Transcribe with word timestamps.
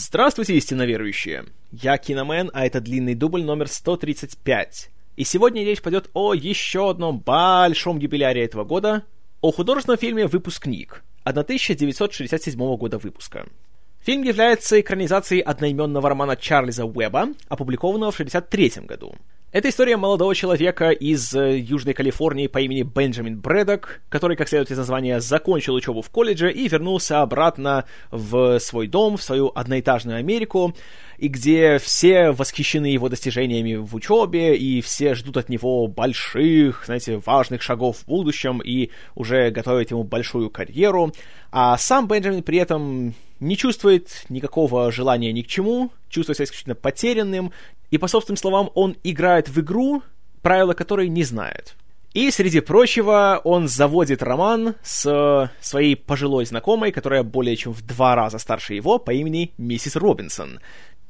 Здравствуйте, 0.00 0.54
истинно 0.54 0.86
верующие! 0.86 1.46
Я 1.72 1.98
Киномен, 1.98 2.52
а 2.54 2.64
это 2.64 2.80
длинный 2.80 3.16
дубль 3.16 3.42
номер 3.42 3.66
135. 3.66 4.90
И 5.16 5.24
сегодня 5.24 5.64
речь 5.64 5.82
пойдет 5.82 6.08
о 6.14 6.34
еще 6.34 6.88
одном 6.88 7.18
большом 7.18 7.98
юбиляре 7.98 8.44
этого 8.44 8.62
года, 8.62 9.02
о 9.40 9.50
художественном 9.50 9.98
фильме 9.98 10.28
«Выпускник» 10.28 11.02
1967 11.24 12.76
года 12.76 12.98
выпуска. 12.98 13.48
Фильм 13.98 14.22
является 14.22 14.80
экранизацией 14.80 15.42
одноименного 15.42 16.08
романа 16.10 16.36
Чарльза 16.36 16.84
Уэба, 16.84 17.30
опубликованного 17.48 18.12
в 18.12 18.20
1963 18.20 18.86
году. 18.86 19.16
Это 19.50 19.70
история 19.70 19.96
молодого 19.96 20.34
человека 20.34 20.90
из 20.90 21.32
э, 21.34 21.58
Южной 21.58 21.94
Калифорнии 21.94 22.48
по 22.48 22.58
имени 22.58 22.82
Бенджамин 22.82 23.40
Брэдок, 23.40 24.02
который, 24.10 24.36
как 24.36 24.46
следует 24.46 24.70
из 24.70 24.76
названия, 24.76 25.20
закончил 25.20 25.72
учебу 25.72 26.02
в 26.02 26.10
колледже 26.10 26.52
и 26.52 26.68
вернулся 26.68 27.22
обратно 27.22 27.86
в 28.10 28.58
свой 28.58 28.88
дом, 28.88 29.16
в 29.16 29.22
свою 29.22 29.50
одноэтажную 29.54 30.18
Америку, 30.18 30.76
и 31.16 31.28
где 31.28 31.78
все 31.78 32.32
восхищены 32.32 32.88
его 32.88 33.08
достижениями 33.08 33.76
в 33.76 33.94
учебе, 33.94 34.54
и 34.54 34.82
все 34.82 35.14
ждут 35.14 35.38
от 35.38 35.48
него 35.48 35.86
больших, 35.86 36.82
знаете, 36.84 37.16
важных 37.16 37.62
шагов 37.62 38.00
в 38.00 38.04
будущем, 38.04 38.60
и 38.62 38.90
уже 39.14 39.50
готовят 39.50 39.90
ему 39.90 40.04
большую 40.04 40.50
карьеру. 40.50 41.14
А 41.50 41.78
сам 41.78 42.06
Бенджамин 42.06 42.42
при 42.42 42.58
этом 42.58 43.14
не 43.40 43.56
чувствует 43.56 44.26
никакого 44.28 44.92
желания 44.92 45.32
ни 45.32 45.40
к 45.40 45.46
чему, 45.46 45.90
чувствует 46.10 46.36
себя 46.36 46.44
исключительно 46.44 46.74
потерянным, 46.74 47.52
и, 47.90 47.98
по 47.98 48.08
собственным 48.08 48.36
словам, 48.36 48.70
он 48.74 48.96
играет 49.02 49.48
в 49.48 49.60
игру, 49.60 50.02
правила 50.42 50.74
которой 50.74 51.08
не 51.08 51.24
знает. 51.24 51.76
И, 52.14 52.30
среди 52.30 52.60
прочего, 52.60 53.40
он 53.44 53.68
заводит 53.68 54.22
роман 54.22 54.74
с 54.82 55.50
своей 55.60 55.94
пожилой 55.94 56.46
знакомой, 56.46 56.90
которая 56.90 57.22
более 57.22 57.54
чем 57.54 57.72
в 57.72 57.82
два 57.82 58.14
раза 58.14 58.38
старше 58.38 58.74
его, 58.74 58.98
по 58.98 59.12
имени 59.12 59.52
миссис 59.58 59.94
Робинсон, 59.94 60.60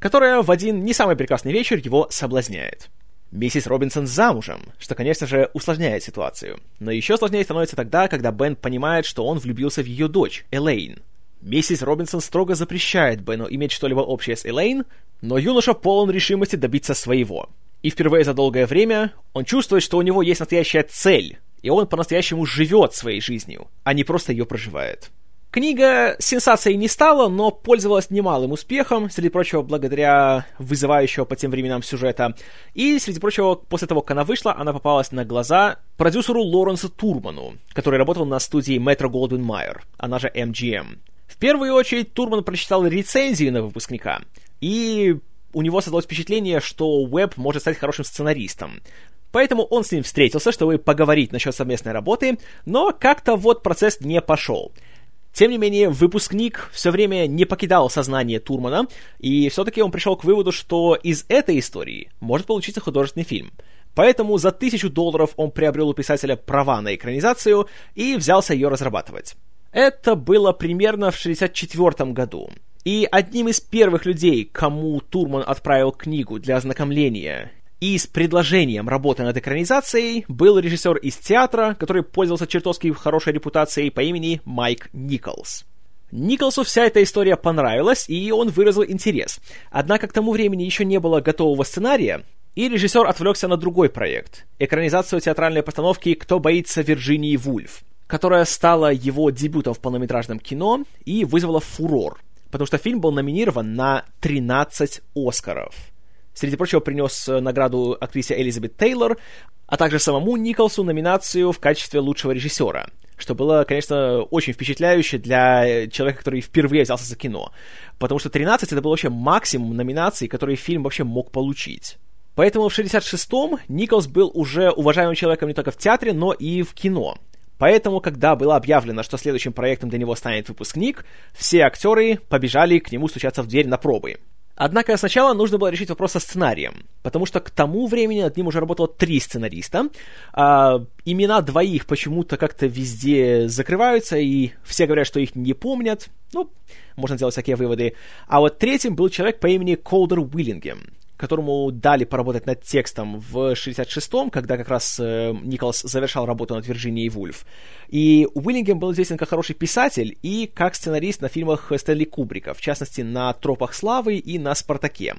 которая 0.00 0.42
в 0.42 0.50
один 0.50 0.84
не 0.84 0.92
самый 0.92 1.16
прекрасный 1.16 1.52
вечер 1.52 1.78
его 1.78 2.08
соблазняет. 2.10 2.90
Миссис 3.30 3.66
Робинсон 3.66 4.06
замужем, 4.06 4.72
что, 4.78 4.94
конечно 4.94 5.26
же, 5.26 5.50
усложняет 5.52 6.02
ситуацию. 6.02 6.60
Но 6.80 6.90
еще 6.90 7.16
сложнее 7.16 7.44
становится 7.44 7.76
тогда, 7.76 8.08
когда 8.08 8.32
Бен 8.32 8.56
понимает, 8.56 9.04
что 9.04 9.24
он 9.26 9.38
влюбился 9.38 9.82
в 9.82 9.86
ее 9.86 10.08
дочь, 10.08 10.46
Элейн. 10.50 11.00
Миссис 11.42 11.82
Робинсон 11.82 12.20
строго 12.20 12.54
запрещает 12.54 13.20
Бену 13.20 13.46
иметь 13.48 13.70
что-либо 13.70 14.00
общее 14.00 14.34
с 14.34 14.44
Элейн, 14.44 14.84
но 15.20 15.38
юноша 15.38 15.74
полон 15.74 16.10
решимости 16.10 16.56
добиться 16.56 16.94
своего. 16.94 17.48
И 17.82 17.90
впервые 17.90 18.24
за 18.24 18.34
долгое 18.34 18.66
время 18.66 19.12
он 19.32 19.44
чувствует, 19.44 19.82
что 19.82 19.98
у 19.98 20.02
него 20.02 20.22
есть 20.22 20.40
настоящая 20.40 20.82
цель, 20.82 21.38
и 21.62 21.70
он 21.70 21.86
по-настоящему 21.86 22.44
живет 22.44 22.94
своей 22.94 23.20
жизнью, 23.20 23.68
а 23.84 23.94
не 23.94 24.04
просто 24.04 24.32
ее 24.32 24.46
проживает. 24.46 25.10
Книга 25.50 26.14
сенсацией 26.18 26.76
не 26.76 26.88
стала, 26.88 27.28
но 27.28 27.50
пользовалась 27.50 28.10
немалым 28.10 28.52
успехом, 28.52 29.08
среди 29.08 29.30
прочего, 29.30 29.62
благодаря 29.62 30.46
вызывающего 30.58 31.24
по 31.24 31.36
тем 31.36 31.50
временам 31.50 31.82
сюжета. 31.82 32.34
И, 32.74 32.98
среди 32.98 33.18
прочего, 33.18 33.54
после 33.54 33.88
того, 33.88 34.02
как 34.02 34.10
она 34.10 34.24
вышла, 34.24 34.54
она 34.54 34.74
попалась 34.74 35.10
на 35.10 35.24
глаза 35.24 35.78
продюсеру 35.96 36.42
Лоренсу 36.42 36.90
Турману, 36.90 37.54
который 37.72 37.98
работал 37.98 38.26
на 38.26 38.38
студии 38.40 38.78
Metro 38.78 39.10
Goldwyn 39.10 39.40
Mayer, 39.40 39.78
она 39.96 40.18
же 40.18 40.30
MGM. 40.34 40.98
В 41.26 41.36
первую 41.38 41.72
очередь 41.72 42.12
Турман 42.12 42.44
прочитал 42.44 42.86
рецензию 42.86 43.52
на 43.52 43.62
выпускника, 43.62 44.20
и 44.60 45.16
у 45.52 45.62
него 45.62 45.80
создалось 45.80 46.04
впечатление, 46.04 46.60
что 46.60 47.02
Уэбб 47.02 47.36
может 47.36 47.62
стать 47.62 47.78
хорошим 47.78 48.04
сценаристом. 48.04 48.80
Поэтому 49.30 49.64
он 49.64 49.84
с 49.84 49.92
ним 49.92 50.02
встретился, 50.02 50.52
чтобы 50.52 50.78
поговорить 50.78 51.32
насчет 51.32 51.54
совместной 51.54 51.92
работы, 51.92 52.38
но 52.64 52.92
как-то 52.92 53.36
вот 53.36 53.62
процесс 53.62 54.00
не 54.00 54.20
пошел. 54.20 54.72
Тем 55.32 55.50
не 55.50 55.58
менее, 55.58 55.90
выпускник 55.90 56.70
все 56.72 56.90
время 56.90 57.26
не 57.26 57.44
покидал 57.44 57.90
сознание 57.90 58.40
Турмана, 58.40 58.88
и 59.18 59.48
все-таки 59.50 59.82
он 59.82 59.90
пришел 59.90 60.16
к 60.16 60.24
выводу, 60.24 60.50
что 60.50 60.94
из 60.94 61.24
этой 61.28 61.58
истории 61.58 62.10
может 62.20 62.46
получиться 62.46 62.80
художественный 62.80 63.24
фильм. 63.24 63.52
Поэтому 63.94 64.38
за 64.38 64.52
тысячу 64.52 64.90
долларов 64.90 65.30
он 65.36 65.50
приобрел 65.50 65.90
у 65.90 65.94
писателя 65.94 66.36
права 66.36 66.80
на 66.80 66.94
экранизацию 66.94 67.68
и 67.94 68.16
взялся 68.16 68.54
ее 68.54 68.68
разрабатывать. 68.68 69.36
Это 69.72 70.14
было 70.14 70.52
примерно 70.52 71.10
в 71.10 71.18
1964 71.20 72.12
году. 72.12 72.50
И 72.84 73.08
одним 73.10 73.48
из 73.48 73.60
первых 73.60 74.06
людей, 74.06 74.48
кому 74.50 75.00
Турман 75.00 75.44
отправил 75.46 75.92
книгу 75.92 76.38
для 76.38 76.56
ознакомления 76.56 77.52
и 77.80 77.96
с 77.96 78.06
предложением 78.06 78.88
работы 78.88 79.22
над 79.22 79.36
экранизацией 79.36 80.24
был 80.28 80.58
режиссер 80.58 80.96
из 80.96 81.16
театра, 81.16 81.76
который 81.78 82.02
пользовался 82.02 82.46
чертовски 82.46 82.92
хорошей 82.92 83.32
репутацией 83.32 83.90
по 83.90 84.00
имени 84.00 84.40
Майк 84.44 84.88
Николс. 84.92 85.64
Николсу 86.10 86.64
вся 86.64 86.86
эта 86.86 87.02
история 87.02 87.36
понравилась, 87.36 88.08
и 88.08 88.32
он 88.32 88.48
выразил 88.48 88.84
интерес. 88.84 89.40
Однако 89.70 90.08
к 90.08 90.12
тому 90.12 90.32
времени 90.32 90.62
еще 90.62 90.84
не 90.84 90.98
было 90.98 91.20
готового 91.20 91.64
сценария, 91.64 92.24
и 92.54 92.68
режиссер 92.68 93.06
отвлекся 93.06 93.46
на 93.46 93.56
другой 93.56 93.90
проект— 93.90 94.46
экранизацию 94.58 95.20
театральной 95.20 95.62
постановки 95.62 96.14
«Кто 96.14 96.40
боится 96.40 96.80
Вирджинии 96.80 97.36
Вульф», 97.36 97.82
которая 98.06 98.46
стала 98.46 98.90
его 98.90 99.30
дебютом 99.30 99.74
в 99.74 99.80
полнометражном 99.80 100.40
кино 100.40 100.82
и 101.04 101.24
вызвала 101.26 101.60
фурор, 101.60 102.18
потому 102.50 102.66
что 102.66 102.78
фильм 102.78 103.00
был 103.00 103.12
номинирован 103.12 103.74
на 103.74 104.04
13 104.20 105.02
Оскаров. 105.14 105.74
Среди 106.34 106.56
прочего, 106.56 106.80
принес 106.80 107.28
э, 107.28 107.40
награду 107.40 107.96
актрисе 108.00 108.40
Элизабет 108.40 108.76
Тейлор, 108.76 109.18
а 109.66 109.76
также 109.76 109.98
самому 109.98 110.36
Николсу 110.36 110.84
номинацию 110.84 111.50
в 111.52 111.58
качестве 111.58 112.00
лучшего 112.00 112.30
режиссера, 112.30 112.86
что 113.16 113.34
было, 113.34 113.64
конечно, 113.66 114.22
очень 114.22 114.52
впечатляюще 114.52 115.18
для 115.18 115.66
э, 115.66 115.88
человека, 115.88 116.20
который 116.20 116.40
впервые 116.40 116.84
взялся 116.84 117.04
за 117.04 117.16
кино. 117.16 117.52
Потому 117.98 118.20
что 118.20 118.30
13 118.30 118.72
это 118.72 118.80
был 118.80 118.90
вообще 118.90 119.08
максимум 119.08 119.76
номинаций, 119.76 120.28
которые 120.28 120.56
фильм 120.56 120.84
вообще 120.84 121.04
мог 121.04 121.32
получить. 121.32 121.98
Поэтому 122.36 122.68
в 122.68 122.78
66-м 122.78 123.58
Николс 123.66 124.06
был 124.06 124.30
уже 124.32 124.70
уважаемым 124.70 125.16
человеком 125.16 125.48
не 125.48 125.54
только 125.54 125.72
в 125.72 125.76
театре, 125.76 126.12
но 126.12 126.32
и 126.32 126.62
в 126.62 126.72
кино. 126.72 127.18
Поэтому, 127.58 128.00
когда 128.00 128.36
было 128.36 128.56
объявлено, 128.56 129.02
что 129.02 129.18
следующим 129.18 129.52
проектом 129.52 129.90
для 129.90 129.98
него 129.98 130.14
станет 130.14 130.48
выпускник, 130.48 131.04
все 131.32 131.62
актеры 131.62 132.18
побежали 132.28 132.78
к 132.78 132.92
нему 132.92 133.08
стучаться 133.08 133.42
в 133.42 133.48
дверь 133.48 133.68
на 133.68 133.76
пробы. 133.76 134.16
Однако 134.60 134.96
сначала 134.96 135.34
нужно 135.34 135.56
было 135.56 135.68
решить 135.68 135.88
вопрос 135.88 136.12
со 136.12 136.18
сценарием, 136.18 136.84
потому 137.04 137.26
что 137.26 137.38
к 137.38 137.48
тому 137.48 137.86
времени 137.86 138.22
над 138.22 138.36
ним 138.36 138.48
уже 138.48 138.58
работало 138.58 138.88
три 138.88 139.20
сценариста. 139.20 139.88
А, 140.32 140.84
имена 141.04 141.42
двоих 141.42 141.86
почему-то 141.86 142.36
как-то 142.36 142.66
везде 142.66 143.48
закрываются, 143.48 144.16
и 144.16 144.50
все 144.64 144.86
говорят, 144.86 145.06
что 145.06 145.20
их 145.20 145.36
не 145.36 145.54
помнят. 145.54 146.08
Ну, 146.32 146.50
можно 146.96 147.16
сделать 147.16 147.34
всякие 147.34 147.54
выводы. 147.54 147.94
А 148.26 148.40
вот 148.40 148.58
третьим 148.58 148.96
был 148.96 149.08
человек 149.10 149.38
по 149.38 149.46
имени 149.46 149.76
Колдер 149.76 150.18
Уиллингем 150.18 150.97
которому 151.18 151.70
дали 151.72 152.04
поработать 152.04 152.46
над 152.46 152.62
текстом 152.62 153.18
в 153.18 153.52
66-м, 153.52 154.30
когда 154.30 154.56
как 154.56 154.68
раз 154.68 154.98
э, 155.00 155.34
Николас 155.42 155.82
завершал 155.82 156.26
работу 156.26 156.54
над 156.54 156.66
Вирджинией 156.66 157.08
Вульф. 157.08 157.44
И 157.88 158.26
Уиллингем 158.34 158.78
был 158.78 158.92
известен 158.92 159.18
как 159.18 159.28
хороший 159.28 159.54
писатель 159.54 160.16
и 160.22 160.50
как 160.52 160.76
сценарист 160.76 161.20
на 161.20 161.28
фильмах 161.28 161.72
Стэнли 161.76 162.04
Кубрика, 162.04 162.54
в 162.54 162.60
частности, 162.60 163.00
на 163.00 163.32
«Тропах 163.32 163.74
славы» 163.74 164.16
и 164.16 164.38
на 164.38 164.54
«Спартаке». 164.54 165.16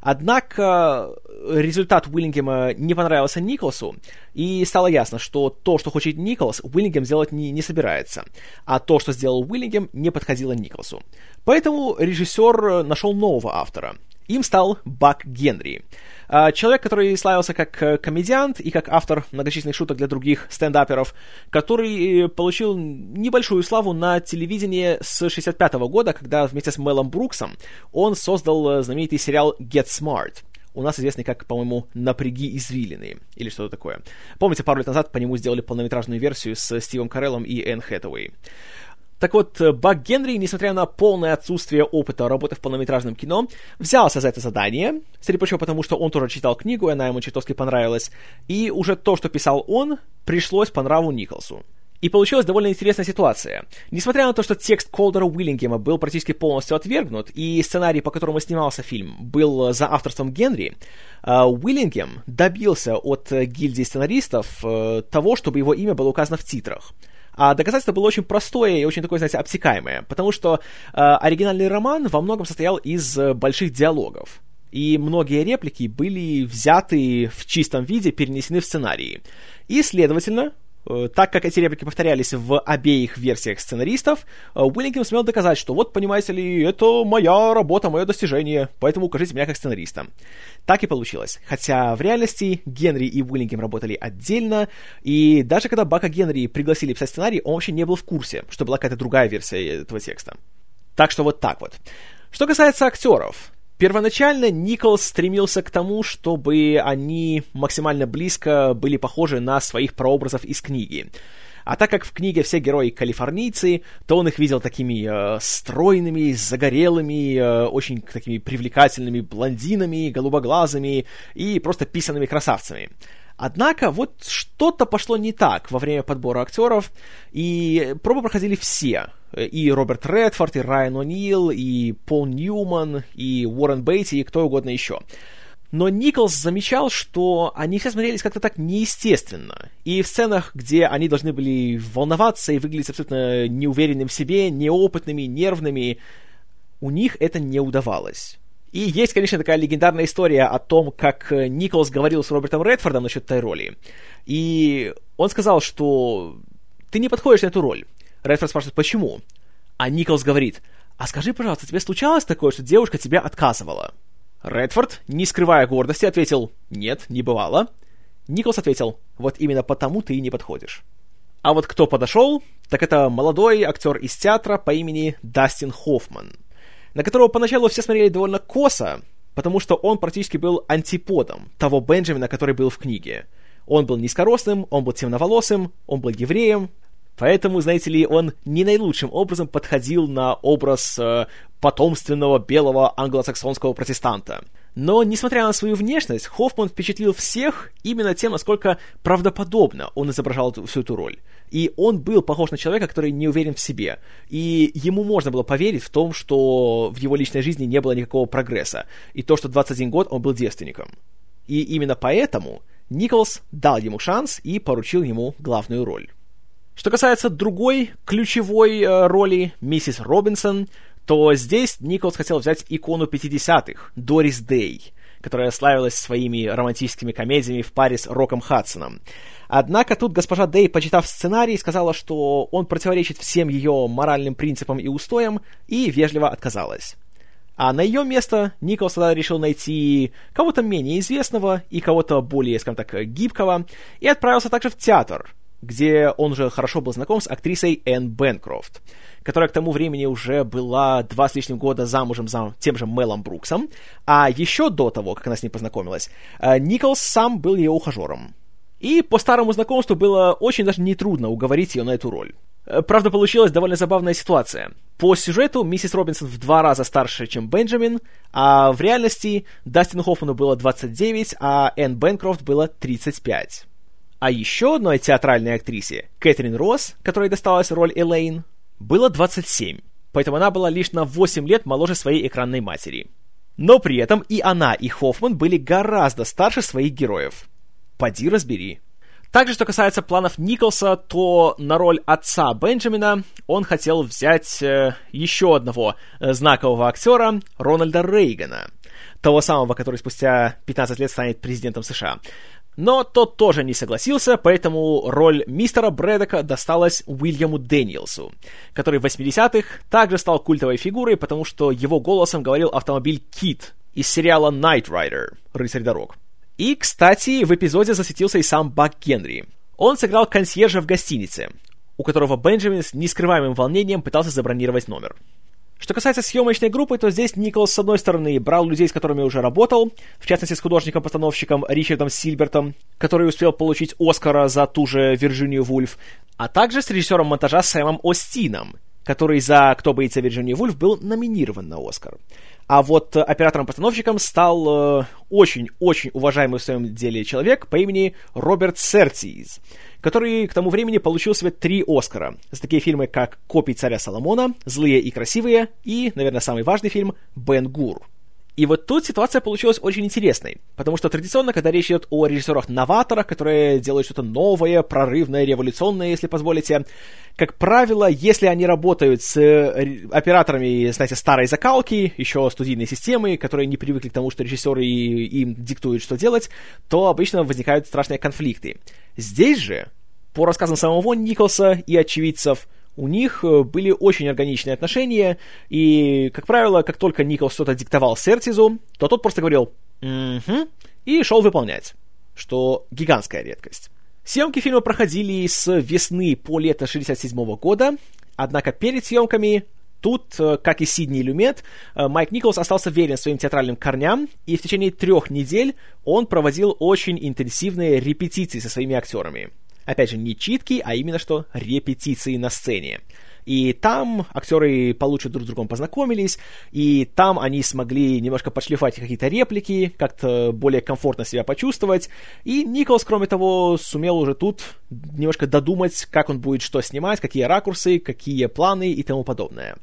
Однако 0.00 1.14
э, 1.24 1.60
результат 1.60 2.08
Уиллингема 2.08 2.74
не 2.74 2.94
понравился 2.94 3.40
Николсу, 3.40 3.94
и 4.34 4.64
стало 4.64 4.88
ясно, 4.88 5.20
что 5.20 5.48
то, 5.48 5.78
что 5.78 5.90
хочет 5.90 6.16
Николс, 6.16 6.60
Уиллингем 6.64 7.04
сделать 7.04 7.30
не, 7.30 7.52
не 7.52 7.62
собирается, 7.62 8.24
а 8.64 8.80
то, 8.80 8.98
что 8.98 9.12
сделал 9.12 9.48
Уиллингем, 9.48 9.90
не 9.92 10.10
подходило 10.10 10.52
Николсу. 10.52 11.02
Поэтому 11.44 11.96
режиссер 11.98 12.82
нашел 12.82 13.14
нового 13.14 13.56
автора— 13.56 13.94
им 14.28 14.42
стал 14.42 14.78
Бак 14.84 15.24
Генри. 15.24 15.84
А, 16.28 16.52
человек, 16.52 16.82
который 16.82 17.16
славился 17.16 17.54
как 17.54 17.82
э, 17.82 17.98
комедиант 17.98 18.60
и 18.60 18.70
как 18.70 18.88
автор 18.88 19.24
многочисленных 19.30 19.76
шуток 19.76 19.96
для 19.96 20.08
других 20.08 20.46
стендаперов, 20.50 21.14
который 21.50 22.24
э, 22.24 22.28
получил 22.28 22.76
небольшую 22.76 23.62
славу 23.62 23.92
на 23.92 24.20
телевидении 24.20 24.98
с 25.00 25.28
65 25.28 25.74
года, 25.74 26.12
когда 26.12 26.46
вместе 26.46 26.72
с 26.72 26.78
Мелом 26.78 27.10
Бруксом 27.10 27.56
он 27.92 28.16
создал 28.16 28.78
э, 28.78 28.82
знаменитый 28.82 29.18
сериал 29.18 29.54
Get 29.60 29.86
Smart 29.86 30.42
у 30.76 30.82
нас 30.82 30.98
известный 30.98 31.24
как, 31.24 31.46
по-моему, 31.46 31.88
«Напряги 31.94 32.54
извилины» 32.56 33.16
или 33.34 33.48
что-то 33.48 33.70
такое. 33.70 34.00
Помните, 34.38 34.62
пару 34.62 34.78
лет 34.78 34.86
назад 34.86 35.10
по 35.10 35.16
нему 35.16 35.36
сделали 35.38 35.62
полнометражную 35.62 36.20
версию 36.20 36.54
с 36.54 36.80
Стивом 36.80 37.08
Кареллом 37.08 37.44
и 37.44 37.62
Энн 37.62 37.80
Хэтэуэй. 37.80 38.32
Так 39.18 39.32
вот, 39.32 39.60
э, 39.60 39.72
Бак 39.72 40.02
Генри, 40.02 40.36
несмотря 40.36 40.72
на 40.72 40.84
полное 40.84 41.32
отсутствие 41.32 41.84
опыта 41.84 42.28
работы 42.28 42.54
в 42.54 42.60
полнометражном 42.60 43.14
кино, 43.14 43.48
взялся 43.78 44.20
за 44.20 44.28
это 44.28 44.40
задание, 44.40 45.00
среди 45.20 45.38
прочего 45.38 45.58
потому, 45.58 45.82
что 45.82 45.96
он 45.96 46.10
тоже 46.10 46.28
читал 46.28 46.54
книгу, 46.54 46.88
и 46.88 46.92
она 46.92 47.06
ему 47.06 47.20
чертовски 47.20 47.54
понравилась, 47.54 48.10
и 48.46 48.70
уже 48.70 48.94
то, 48.94 49.16
что 49.16 49.28
писал 49.28 49.64
он, 49.66 49.98
пришлось 50.24 50.70
по 50.70 50.82
нраву 50.82 51.12
Николсу. 51.12 51.62
И 52.02 52.10
получилась 52.10 52.44
довольно 52.44 52.68
интересная 52.68 53.06
ситуация. 53.06 53.64
Несмотря 53.90 54.26
на 54.26 54.34
то, 54.34 54.42
что 54.42 54.54
текст 54.54 54.90
Колдера 54.90 55.24
Уиллингема 55.24 55.78
был 55.78 55.96
практически 55.96 56.32
полностью 56.32 56.76
отвергнут, 56.76 57.30
и 57.30 57.62
сценарий, 57.62 58.02
по 58.02 58.10
которому 58.10 58.38
снимался 58.38 58.82
фильм, 58.82 59.16
был 59.18 59.72
за 59.72 59.90
авторством 59.90 60.30
Генри, 60.30 60.76
э, 61.22 61.42
Уиллингем 61.42 62.22
добился 62.26 62.96
от 62.96 63.32
гильдии 63.32 63.82
сценаристов 63.82 64.62
э, 64.62 65.02
того, 65.10 65.36
чтобы 65.36 65.58
его 65.58 65.72
имя 65.72 65.94
было 65.94 66.08
указано 66.08 66.36
в 66.36 66.44
титрах. 66.44 66.92
А 67.36 67.54
доказательство 67.54 67.92
было 67.92 68.06
очень 68.06 68.22
простое 68.22 68.78
и 68.78 68.84
очень 68.84 69.02
такое, 69.02 69.18
знаете, 69.18 69.38
обтекаемое, 69.38 70.02
потому 70.08 70.32
что 70.32 70.54
э, 70.54 70.58
оригинальный 70.94 71.68
роман 71.68 72.08
во 72.08 72.22
многом 72.22 72.46
состоял 72.46 72.76
из 72.76 73.16
э, 73.18 73.34
больших 73.34 73.72
диалогов. 73.72 74.40
И 74.72 74.98
многие 74.98 75.44
реплики 75.44 75.86
были 75.86 76.44
взяты 76.44 77.30
в 77.34 77.46
чистом 77.46 77.84
виде, 77.84 78.10
перенесены 78.10 78.60
в 78.60 78.64
сценарии. 78.64 79.22
И, 79.68 79.82
следовательно, 79.82 80.52
так 81.14 81.32
как 81.32 81.44
эти 81.44 81.60
реплики 81.60 81.84
повторялись 81.84 82.32
в 82.32 82.60
обеих 82.60 83.18
версиях 83.18 83.60
сценаристов, 83.60 84.26
э, 84.54 84.60
Уиллингем 84.60 85.04
сумел 85.04 85.24
доказать, 85.24 85.58
что 85.58 85.74
вот, 85.74 85.92
понимаете 85.92 86.32
ли, 86.32 86.62
это 86.62 87.04
моя 87.04 87.54
работа, 87.54 87.90
мое 87.90 88.04
достижение, 88.04 88.68
поэтому 88.78 89.06
укажите 89.06 89.34
меня 89.34 89.46
как 89.46 89.56
сценариста. 89.56 90.06
Так 90.64 90.82
и 90.82 90.86
получилось. 90.86 91.40
Хотя 91.46 91.94
в 91.96 92.00
реальности 92.00 92.62
Генри 92.66 93.06
и 93.06 93.22
Уиллингем 93.22 93.60
работали 93.60 93.96
отдельно, 94.00 94.68
и 95.02 95.42
даже 95.42 95.68
когда 95.68 95.84
Бака 95.84 96.08
Генри 96.08 96.46
пригласили 96.46 96.92
писать 96.92 97.10
сценарий, 97.10 97.40
он 97.44 97.54
вообще 97.54 97.72
не 97.72 97.84
был 97.84 97.96
в 97.96 98.04
курсе, 98.04 98.44
что 98.48 98.64
была 98.64 98.78
какая-то 98.78 98.96
другая 98.96 99.28
версия 99.28 99.80
этого 99.80 100.00
текста. 100.00 100.36
Так 100.94 101.10
что 101.10 101.24
вот 101.24 101.40
так 101.40 101.60
вот. 101.60 101.74
Что 102.30 102.46
касается 102.46 102.86
актеров, 102.86 103.52
Первоначально 103.78 104.50
Николс 104.50 105.02
стремился 105.02 105.62
к 105.62 105.70
тому, 105.70 106.02
чтобы 106.02 106.80
они 106.82 107.42
максимально 107.52 108.06
близко 108.06 108.72
были 108.72 108.96
похожи 108.96 109.38
на 109.38 109.60
своих 109.60 109.92
прообразов 109.92 110.44
из 110.44 110.62
книги. 110.62 111.10
А 111.66 111.76
так 111.76 111.90
как 111.90 112.04
в 112.04 112.12
книге 112.12 112.42
все 112.42 112.60
герои 112.60 112.90
калифорнийцы, 112.90 113.82
то 114.06 114.16
он 114.16 114.28
их 114.28 114.38
видел 114.38 114.60
такими 114.60 115.04
э, 115.04 115.40
стройными, 115.40 116.32
загорелыми, 116.32 117.36
э, 117.36 117.66
очень 117.66 118.00
такими 118.00 118.38
привлекательными 118.38 119.20
блондинами, 119.20 120.10
голубоглазыми 120.10 121.06
и 121.34 121.58
просто 121.58 121.84
писанными 121.84 122.26
красавцами. 122.26 122.90
Однако 123.36 123.90
вот 123.90 124.24
что-то 124.26 124.86
пошло 124.86 125.16
не 125.16 125.32
так 125.32 125.70
во 125.70 125.78
время 125.78 126.02
подбора 126.02 126.40
актеров, 126.40 126.90
и 127.32 127.94
пробы 128.02 128.22
проходили 128.22 128.54
все. 128.54 129.08
И 129.36 129.70
Роберт 129.70 130.06
Редфорд, 130.06 130.56
и 130.56 130.60
Райан 130.60 130.96
О'Нил, 130.96 131.52
и 131.52 131.92
Пол 131.92 132.26
Ньюман, 132.26 133.04
и 133.14 133.46
Уоррен 133.46 133.82
Бейтти, 133.82 134.16
и 134.16 134.24
кто 134.24 134.46
угодно 134.46 134.70
еще. 134.70 135.00
Но 135.70 135.88
Николс 135.90 136.34
замечал, 136.34 136.88
что 136.88 137.52
они 137.54 137.78
все 137.78 137.90
смотрелись 137.90 138.22
как-то 138.22 138.40
так 138.40 138.56
неестественно. 138.56 139.68
И 139.84 140.00
в 140.00 140.06
сценах, 140.06 140.52
где 140.54 140.86
они 140.86 141.08
должны 141.08 141.34
были 141.34 141.76
волноваться 141.92 142.52
и 142.52 142.58
выглядеть 142.58 142.90
абсолютно 142.90 143.48
неуверенным 143.48 144.08
в 144.08 144.12
себе, 144.12 144.48
неопытными, 144.48 145.22
нервными, 145.22 145.98
у 146.80 146.90
них 146.90 147.16
это 147.20 147.40
не 147.40 147.60
удавалось. 147.60 148.38
И 148.72 148.80
есть, 148.80 149.12
конечно, 149.12 149.38
такая 149.38 149.56
легендарная 149.56 150.04
история 150.04 150.44
о 150.44 150.58
том, 150.58 150.90
как 150.90 151.32
э, 151.32 151.48
Николс 151.48 151.90
говорил 151.90 152.22
с 152.22 152.30
Робертом 152.30 152.62
Редфордом 152.62 153.04
насчет 153.04 153.24
этой 153.24 153.40
роли. 153.40 153.76
И 154.26 154.92
он 155.16 155.30
сказал, 155.30 155.60
что 155.60 156.36
ты 156.90 156.98
не 156.98 157.08
подходишь 157.08 157.42
на 157.42 157.46
эту 157.46 157.60
роль. 157.60 157.84
Редфорд 158.22 158.50
спрашивает, 158.50 158.74
почему? 158.74 159.20
А 159.76 159.88
Николс 159.88 160.24
говорит, 160.24 160.62
а 160.98 161.06
скажи, 161.06 161.32
пожалуйста, 161.32 161.66
тебе 161.66 161.80
случалось 161.80 162.24
такое, 162.24 162.50
что 162.50 162.62
девушка 162.62 162.98
тебя 162.98 163.20
отказывала? 163.20 163.94
Редфорд, 164.42 165.00
не 165.06 165.26
скрывая 165.26 165.66
гордости, 165.66 166.06
ответил, 166.06 166.52
нет, 166.70 167.04
не 167.08 167.22
бывало. 167.22 167.68
Николс 168.28 168.58
ответил, 168.58 168.98
вот 169.16 169.36
именно 169.38 169.62
потому 169.62 170.02
ты 170.02 170.14
и 170.14 170.20
не 170.20 170.30
подходишь. 170.30 170.82
А 171.42 171.54
вот 171.54 171.66
кто 171.66 171.86
подошел, 171.86 172.42
так 172.68 172.82
это 172.82 173.08
молодой 173.08 173.62
актер 173.62 173.96
из 173.96 174.16
театра 174.16 174.58
по 174.58 174.72
имени 174.72 175.16
Дастин 175.22 175.70
Хоффман– 175.70 176.32
на 176.96 177.02
которого 177.02 177.28
поначалу 177.28 177.68
все 177.68 177.82
смотрели 177.82 178.08
довольно 178.08 178.38
косо, 178.38 179.02
потому 179.34 179.60
что 179.60 179.74
он 179.74 179.98
практически 179.98 180.38
был 180.38 180.64
антиподом 180.66 181.50
того 181.58 181.82
Бенджамина, 181.82 182.26
который 182.26 182.54
был 182.54 182.70
в 182.70 182.78
книге. 182.78 183.26
Он 183.66 183.84
был 183.84 183.98
низкорослым, 183.98 184.66
он 184.70 184.82
был 184.82 184.94
темноволосым, 184.94 185.72
он 185.86 186.00
был 186.00 186.10
евреем, 186.10 186.70
Поэтому, 187.18 187.62
знаете 187.62 187.90
ли, 187.90 188.06
он 188.06 188.34
не 188.44 188.62
наилучшим 188.62 189.08
образом 189.10 189.48
подходил 189.48 190.06
на 190.06 190.34
образ 190.34 190.98
э, 190.98 191.26
потомственного 191.60 192.38
белого 192.38 192.92
англосаксонского 192.94 193.72
протестанта. 193.72 194.44
Но, 194.76 195.02
несмотря 195.02 195.44
на 195.44 195.54
свою 195.54 195.74
внешность, 195.74 196.26
Хоффман 196.26 196.68
впечатлил 196.68 197.14
всех 197.14 197.72
именно 197.82 198.14
тем, 198.14 198.32
насколько 198.32 198.76
правдоподобно 199.02 199.90
он 199.94 200.10
изображал 200.10 200.52
всю 200.52 200.80
эту 200.82 200.94
роль. 200.94 201.16
И 201.50 201.72
он 201.78 201.98
был 202.00 202.20
похож 202.20 202.50
на 202.50 202.58
человека, 202.58 202.86
который 202.86 203.10
не 203.10 203.26
уверен 203.26 203.54
в 203.54 203.60
себе. 203.60 204.00
И 204.28 204.70
ему 204.74 205.02
можно 205.02 205.30
было 205.30 205.42
поверить 205.42 205.82
в 205.82 205.88
том, 205.88 206.12
что 206.12 206.90
в 206.90 206.98
его 206.98 207.16
личной 207.16 207.40
жизни 207.40 207.64
не 207.64 207.80
было 207.80 207.92
никакого 207.92 208.26
прогресса. 208.26 208.84
И 209.14 209.22
то, 209.22 209.38
что 209.38 209.48
21 209.48 209.88
год 209.88 210.08
он 210.10 210.20
был 210.20 210.34
девственником. 210.34 210.90
И 211.46 211.62
именно 211.62 211.94
поэтому 211.94 212.60
Николс 212.90 213.40
дал 213.52 213.78
ему 213.78 213.98
шанс 213.98 214.40
и 214.44 214.58
поручил 214.58 215.02
ему 215.02 215.34
главную 215.38 215.86
роль. 215.86 216.08
Что 216.74 216.90
касается 216.90 217.30
другой 217.30 217.92
ключевой 218.04 218.82
э, 218.82 219.06
роли, 219.06 219.54
миссис 219.62 220.00
Робинсон, 220.00 220.68
то 221.06 221.32
здесь 221.34 221.76
Николс 221.80 222.16
хотел 222.16 222.40
взять 222.40 222.64
икону 222.68 223.06
50-х, 223.06 223.92
Дорис 223.94 224.40
Дэй, 224.40 224.92
которая 225.20 225.52
славилась 225.52 225.94
своими 225.94 226.46
романтическими 226.46 227.12
комедиями 227.12 227.62
в 227.62 227.72
паре 227.72 227.96
с 227.96 228.06
Роком 228.06 228.40
Хадсоном. 228.40 229.00
Однако 229.48 229.94
тут 229.94 230.12
госпожа 230.12 230.46
Дэй, 230.46 230.68
почитав 230.68 231.06
сценарий, 231.06 231.56
сказала, 231.56 231.94
что 231.94 232.44
он 232.50 232.66
противоречит 232.66 233.18
всем 233.18 233.48
ее 233.48 233.86
моральным 233.88 234.34
принципам 234.34 234.78
и 234.78 234.88
устоям, 234.88 235.40
и 235.68 235.90
вежливо 235.90 236.28
отказалась. 236.28 236.96
А 237.54 237.72
на 237.72 237.80
ее 237.80 238.04
место 238.04 238.52
Николс 238.60 238.94
тогда 238.94 239.14
решил 239.14 239.38
найти 239.38 240.12
кого-то 240.32 240.62
менее 240.62 240.98
известного 240.98 241.62
и 241.70 241.80
кого-то 241.80 242.20
более, 242.20 242.58
скажем 242.58 242.76
так, 242.76 242.92
гибкого, 243.06 243.64
и 244.00 244.08
отправился 244.08 244.50
также 244.50 244.68
в 244.68 244.76
театр, 244.76 245.34
где 245.62 246.10
он 246.10 246.32
уже 246.32 246.50
хорошо 246.50 246.80
был 246.80 246.92
знаком 246.92 247.20
с 247.20 247.28
актрисой 247.28 247.82
Энн 247.84 248.08
Бенкрофт 248.08 248.82
которая 249.26 249.48
к 249.48 249.52
тому 249.52 249.72
времени 249.72 250.06
уже 250.06 250.44
была 250.44 251.02
два 251.02 251.28
с 251.28 251.34
лишним 251.34 251.58
года 251.58 251.84
замужем 251.84 252.28
за 252.28 252.54
тем 252.60 252.76
же 252.76 252.86
Мелом 252.86 253.24
Бруксом, 253.24 253.68
а 254.06 254.30
еще 254.30 254.70
до 254.70 254.90
того, 254.90 255.16
как 255.16 255.26
она 255.26 255.34
с 255.34 255.42
ним 255.42 255.50
познакомилась, 255.50 256.10
э, 256.38 256.60
Николс 256.60 257.00
сам 257.00 257.40
был 257.40 257.56
ее 257.56 257.70
ухажером. 257.70 258.36
И 258.78 259.02
по 259.02 259.18
старому 259.18 259.52
знакомству 259.52 259.96
было 259.96 260.32
очень 260.32 260.64
даже 260.64 260.80
нетрудно 260.80 261.28
уговорить 261.28 261.74
ее 261.74 261.82
на 261.82 261.94
эту 261.94 262.08
роль. 262.08 262.34
Э, 262.66 262.82
правда, 262.82 263.10
получилась 263.10 263.50
довольно 263.50 263.74
забавная 263.74 264.14
ситуация. 264.14 264.70
По 264.96 265.16
сюжету 265.16 265.64
миссис 265.64 265.92
Робинсон 265.92 266.28
в 266.28 266.38
два 266.38 266.62
раза 266.62 266.84
старше, 266.84 267.26
чем 267.26 267.48
Бенджамин, 267.48 267.98
а 268.32 268.70
в 268.70 268.80
реальности 268.80 269.44
Дастину 269.64 270.04
Хоффману 270.04 270.34
было 270.34 270.54
29, 270.54 271.34
а 271.40 271.72
Энн 271.74 271.96
Бенкрофт 271.96 272.42
было 272.42 272.68
35. 272.68 273.66
А 274.18 274.30
еще 274.30 274.76
одной 274.76 274.98
театральной 274.98 275.54
актрисе, 275.54 276.08
Кэтрин 276.18 276.56
Росс, 276.56 276.96
которой 277.02 277.28
досталась 277.28 277.70
роль 277.70 277.92
Элейн, 277.94 278.44
было 278.78 279.10
27, 279.10 279.80
поэтому 280.12 280.38
она 280.38 280.50
была 280.50 280.70
лишь 280.70 280.92
на 280.92 281.04
8 281.04 281.46
лет 281.46 281.66
моложе 281.66 281.94
своей 281.94 282.26
экранной 282.26 282.60
матери. 282.60 283.10
Но 283.56 283.78
при 283.78 283.98
этом 283.98 284.20
и 284.28 284.40
она, 284.40 284.74
и 284.74 284.88
Хоффман 284.88 285.36
были 285.36 285.56
гораздо 285.56 286.24
старше 286.24 286.62
своих 286.62 286.92
героев. 286.92 287.46
Поди 287.98 288.28
разбери. 288.28 288.80
Также, 289.32 289.54
что 289.54 289.64
касается 289.64 290.02
планов 290.02 290.38
Николса, 290.38 290.96
то 290.96 291.56
на 291.58 291.78
роль 291.78 292.00
отца 292.06 292.54
Бенджамина 292.54 293.22
он 293.46 293.64
хотел 293.64 294.02
взять 294.02 294.62
э, 294.62 294.96
еще 295.12 295.56
одного 295.56 295.96
э, 296.20 296.32
знакового 296.32 296.88
актера, 296.88 297.40
Рональда 297.58 298.02
Рейгана, 298.02 298.70
того 299.20 299.40
самого, 299.40 299.74
который 299.74 299.96
спустя 299.96 300.56
15 300.64 300.98
лет 301.00 301.10
станет 301.10 301.40
президентом 301.40 301.82
США. 301.82 302.20
Но 302.76 303.04
тот 303.04 303.36
тоже 303.36 303.64
не 303.64 303.72
согласился, 303.72 304.36
поэтому 304.36 305.10
роль 305.10 305.44
мистера 305.46 305.88
Брэдока 305.90 306.42
досталась 306.42 307.02
Уильяму 307.06 307.58
Дэниелсу, 307.58 308.32
который 308.74 309.00
в 309.00 309.06
80-х 309.06 309.66
также 309.88 310.18
стал 310.18 310.38
культовой 310.38 310.76
фигурой, 310.76 311.16
потому 311.16 311.46
что 311.46 311.70
его 311.70 312.00
голосом 312.00 312.42
говорил 312.42 312.68
автомобиль 312.68 313.22
Кит 313.30 313.74
из 313.94 314.08
сериала 314.08 314.50
Knight 314.50 314.88
Rider 314.88 315.28
«Рыцарь 315.54 315.82
дорог». 315.82 316.16
И, 316.58 316.74
кстати, 316.74 317.44
в 317.44 317.54
эпизоде 317.54 317.94
засветился 317.94 318.38
и 318.38 318.42
сам 318.42 318.70
Бак 318.70 318.94
Генри. 319.00 319.46
Он 319.78 319.96
сыграл 319.96 320.26
консьержа 320.26 320.80
в 320.82 320.86
гостинице, 320.86 321.50
у 321.96 322.02
которого 322.02 322.36
Бенджамин 322.36 322.82
с 322.82 322.92
нескрываемым 322.92 323.54
волнением 323.54 324.02
пытался 324.02 324.30
забронировать 324.30 324.88
номер. 324.88 325.16
Что 325.78 325.92
касается 325.92 326.22
съемочной 326.22 326.70
группы, 326.70 326.96
то 326.96 327.10
здесь 327.10 327.36
Николас, 327.36 327.72
с 327.72 327.78
одной 327.78 327.98
стороны, 327.98 328.40
брал 328.40 328.66
людей, 328.66 328.88
с 328.88 328.92
которыми 328.92 329.22
уже 329.22 329.42
работал, 329.42 329.92
в 330.18 330.26
частности, 330.26 330.54
с 330.54 330.60
художником-постановщиком 330.60 331.66
Ричардом 331.68 332.08
Сильбертом, 332.08 332.74
который 332.98 333.28
успел 333.28 333.52
получить 333.52 333.94
Оскара 333.98 334.48
за 334.48 334.66
ту 334.66 334.86
же 334.86 335.14
Вирджинию 335.16 335.64
Вульф, 335.64 335.98
а 336.38 336.48
также 336.48 336.80
с 336.80 336.90
режиссером 336.90 337.26
монтажа 337.26 337.62
Сэмом 337.62 338.00
Остином, 338.02 338.76
который 339.04 339.40
за 339.40 339.74
«Кто 339.78 339.92
боится 339.92 340.20
Вирджинии 340.20 340.54
Вульф» 340.54 340.76
был 340.76 340.96
номинирован 340.96 341.68
на 341.68 341.76
Оскар. 341.76 342.16
А 342.66 342.82
вот 342.82 343.16
оператором-постановщиком 343.16 344.18
стал 344.18 345.06
очень-очень 345.30 346.10
э, 346.10 346.12
уважаемый 346.12 346.58
в 346.58 346.62
своем 346.62 346.92
деле 346.94 347.24
человек 347.24 347.68
по 347.68 347.76
имени 347.76 348.16
Роберт 348.34 348.78
Сертиз, 348.78 349.60
который 350.06 350.46
к 350.46 350.54
тому 350.54 350.70
времени 350.70 350.98
получил 350.98 351.34
себе 351.34 351.50
три 351.50 351.82
Оскара 351.84 352.36
за 352.52 352.60
такие 352.60 352.78
фильмы, 352.78 353.08
как 353.08 353.38
«Копий 353.48 353.74
царя 353.74 353.98
Соломона», 353.98 354.54
«Злые 354.64 355.00
и 355.00 355.10
красивые» 355.10 355.70
и, 355.82 356.12
наверное, 356.14 356.38
самый 356.38 356.62
важный 356.62 356.90
фильм 356.90 357.14
«Бен 357.34 357.66
Гур». 357.66 358.06
И 358.54 358.66
вот 358.66 358.86
тут 358.86 359.04
ситуация 359.04 359.40
получилась 359.40 359.80
очень 359.82 360.04
интересной, 360.04 360.58
потому 360.76 360.96
что 360.96 361.08
традиционно, 361.08 361.52
когда 361.52 361.72
речь 361.72 361.86
идет 361.90 362.06
о 362.08 362.26
режиссерах-новаторах, 362.26 363.26
которые 363.26 363.80
делают 363.80 364.06
что-то 364.06 364.22
новое, 364.22 364.82
прорывное, 364.82 365.44
революционное, 365.44 366.10
если 366.10 366.28
позволите, 366.28 366.86
как 367.34 367.54
правило, 367.54 368.08
если 368.08 368.46
они 368.46 368.64
работают 368.64 369.22
с 369.22 369.36
э, 369.36 370.06
операторами, 370.12 370.88
знаете, 370.90 371.16
старой 371.16 371.48
закалки, 371.48 372.14
еще 372.16 372.48
студийной 372.48 372.86
системы, 372.86 373.36
которые 373.36 373.66
не 373.66 373.76
привыкли 373.76 374.08
к 374.08 374.12
тому, 374.12 374.30
что 374.30 374.44
режиссеры 374.44 374.84
им 374.86 375.54
диктуют, 375.54 376.02
что 376.02 376.16
делать, 376.16 376.48
то 376.88 377.08
обычно 377.08 377.42
возникают 377.42 377.88
страшные 377.88 378.18
конфликты. 378.18 378.78
Здесь 379.18 379.58
же, 379.58 379.88
по 380.36 380.44
рассказам 380.44 380.76
самого 380.76 381.14
Николса 381.14 381.82
и 381.86 381.96
очевидцев, 381.96 382.68
у 382.94 383.08
них 383.08 383.42
э, 383.42 383.62
были 383.62 383.90
очень 383.90 384.28
органичные 384.28 384.74
отношения, 384.74 385.38
и, 385.70 386.28
как 386.28 386.46
правило, 386.46 386.82
как 386.82 386.98
только 386.98 387.24
Никол 387.24 387.48
что-то 387.48 387.74
диктовал 387.74 388.18
Сертизу, 388.18 388.78
то 388.98 389.08
тот 389.08 389.22
просто 389.22 389.40
говорил 389.40 389.72
«Угу», 390.02 390.68
и 391.06 391.22
шел 391.22 391.40
выполнять, 391.40 391.94
что 392.34 392.86
гигантская 392.90 393.42
редкость. 393.42 393.90
Съемки 394.24 394.60
фильма 394.60 394.82
проходили 394.82 395.46
с 395.46 395.72
весны 395.72 396.36
по 396.36 396.58
лето 396.58 396.86
67 396.86 397.34
года, 397.56 397.96
однако 398.36 398.72
перед 398.72 399.06
съемками 399.06 399.64
Тут, 400.02 400.38
э, 400.38 400.58
как 400.62 400.82
и 400.82 400.84
Сидни 400.84 401.22
Люмет, 401.22 401.64
э, 401.94 402.06
Майк 402.06 402.30
Николс 402.30 402.58
остался 402.58 402.90
верен 402.90 403.16
своим 403.16 403.38
театральным 403.38 403.76
корням, 403.76 404.28
и 404.44 404.58
в 404.58 404.62
течение 404.62 404.90
трех 404.90 405.30
недель 405.30 405.74
он 406.04 406.26
проводил 406.26 406.76
очень 406.78 407.18
интенсивные 407.18 407.98
репетиции 407.98 408.58
со 408.58 408.68
своими 408.68 408.94
актерами. 408.94 409.50
Опять 409.86 410.10
же, 410.10 410.18
не 410.18 410.36
читки, 410.36 410.82
а 410.84 410.94
именно 410.94 411.18
что 411.18 411.46
репетиции 411.54 412.36
на 412.36 412.50
сцене. 412.50 413.00
И 413.46 413.72
там 413.72 414.26
актеры 414.34 414.92
получше 414.92 415.28
друг 415.28 415.44
с 415.44 415.46
другом 415.46 415.68
познакомились, 415.68 416.38
и 416.72 417.04
там 417.04 417.38
они 417.38 417.62
смогли 417.62 418.20
немножко 418.20 418.50
подшлифовать 418.50 418.96
какие-то 418.96 419.28
реплики, 419.28 419.94
как-то 419.96 420.50
более 420.52 420.80
комфортно 420.80 421.24
себя 421.24 421.44
почувствовать. 421.44 422.10
И 422.42 422.64
Николас, 422.64 423.04
кроме 423.04 423.28
того, 423.28 423.78
сумел 423.80 424.18
уже 424.18 424.34
тут 424.34 424.62
немножко 424.90 425.46
додумать, 425.46 426.06
как 426.06 426.28
он 426.28 426.40
будет 426.40 426.60
что 426.60 426.82
снимать, 426.82 427.20
какие 427.20 427.44
ракурсы, 427.44 428.00
какие 428.00 428.46
планы 428.46 428.90
и 428.90 429.02
тому 429.04 429.22
подобное. 429.22 429.76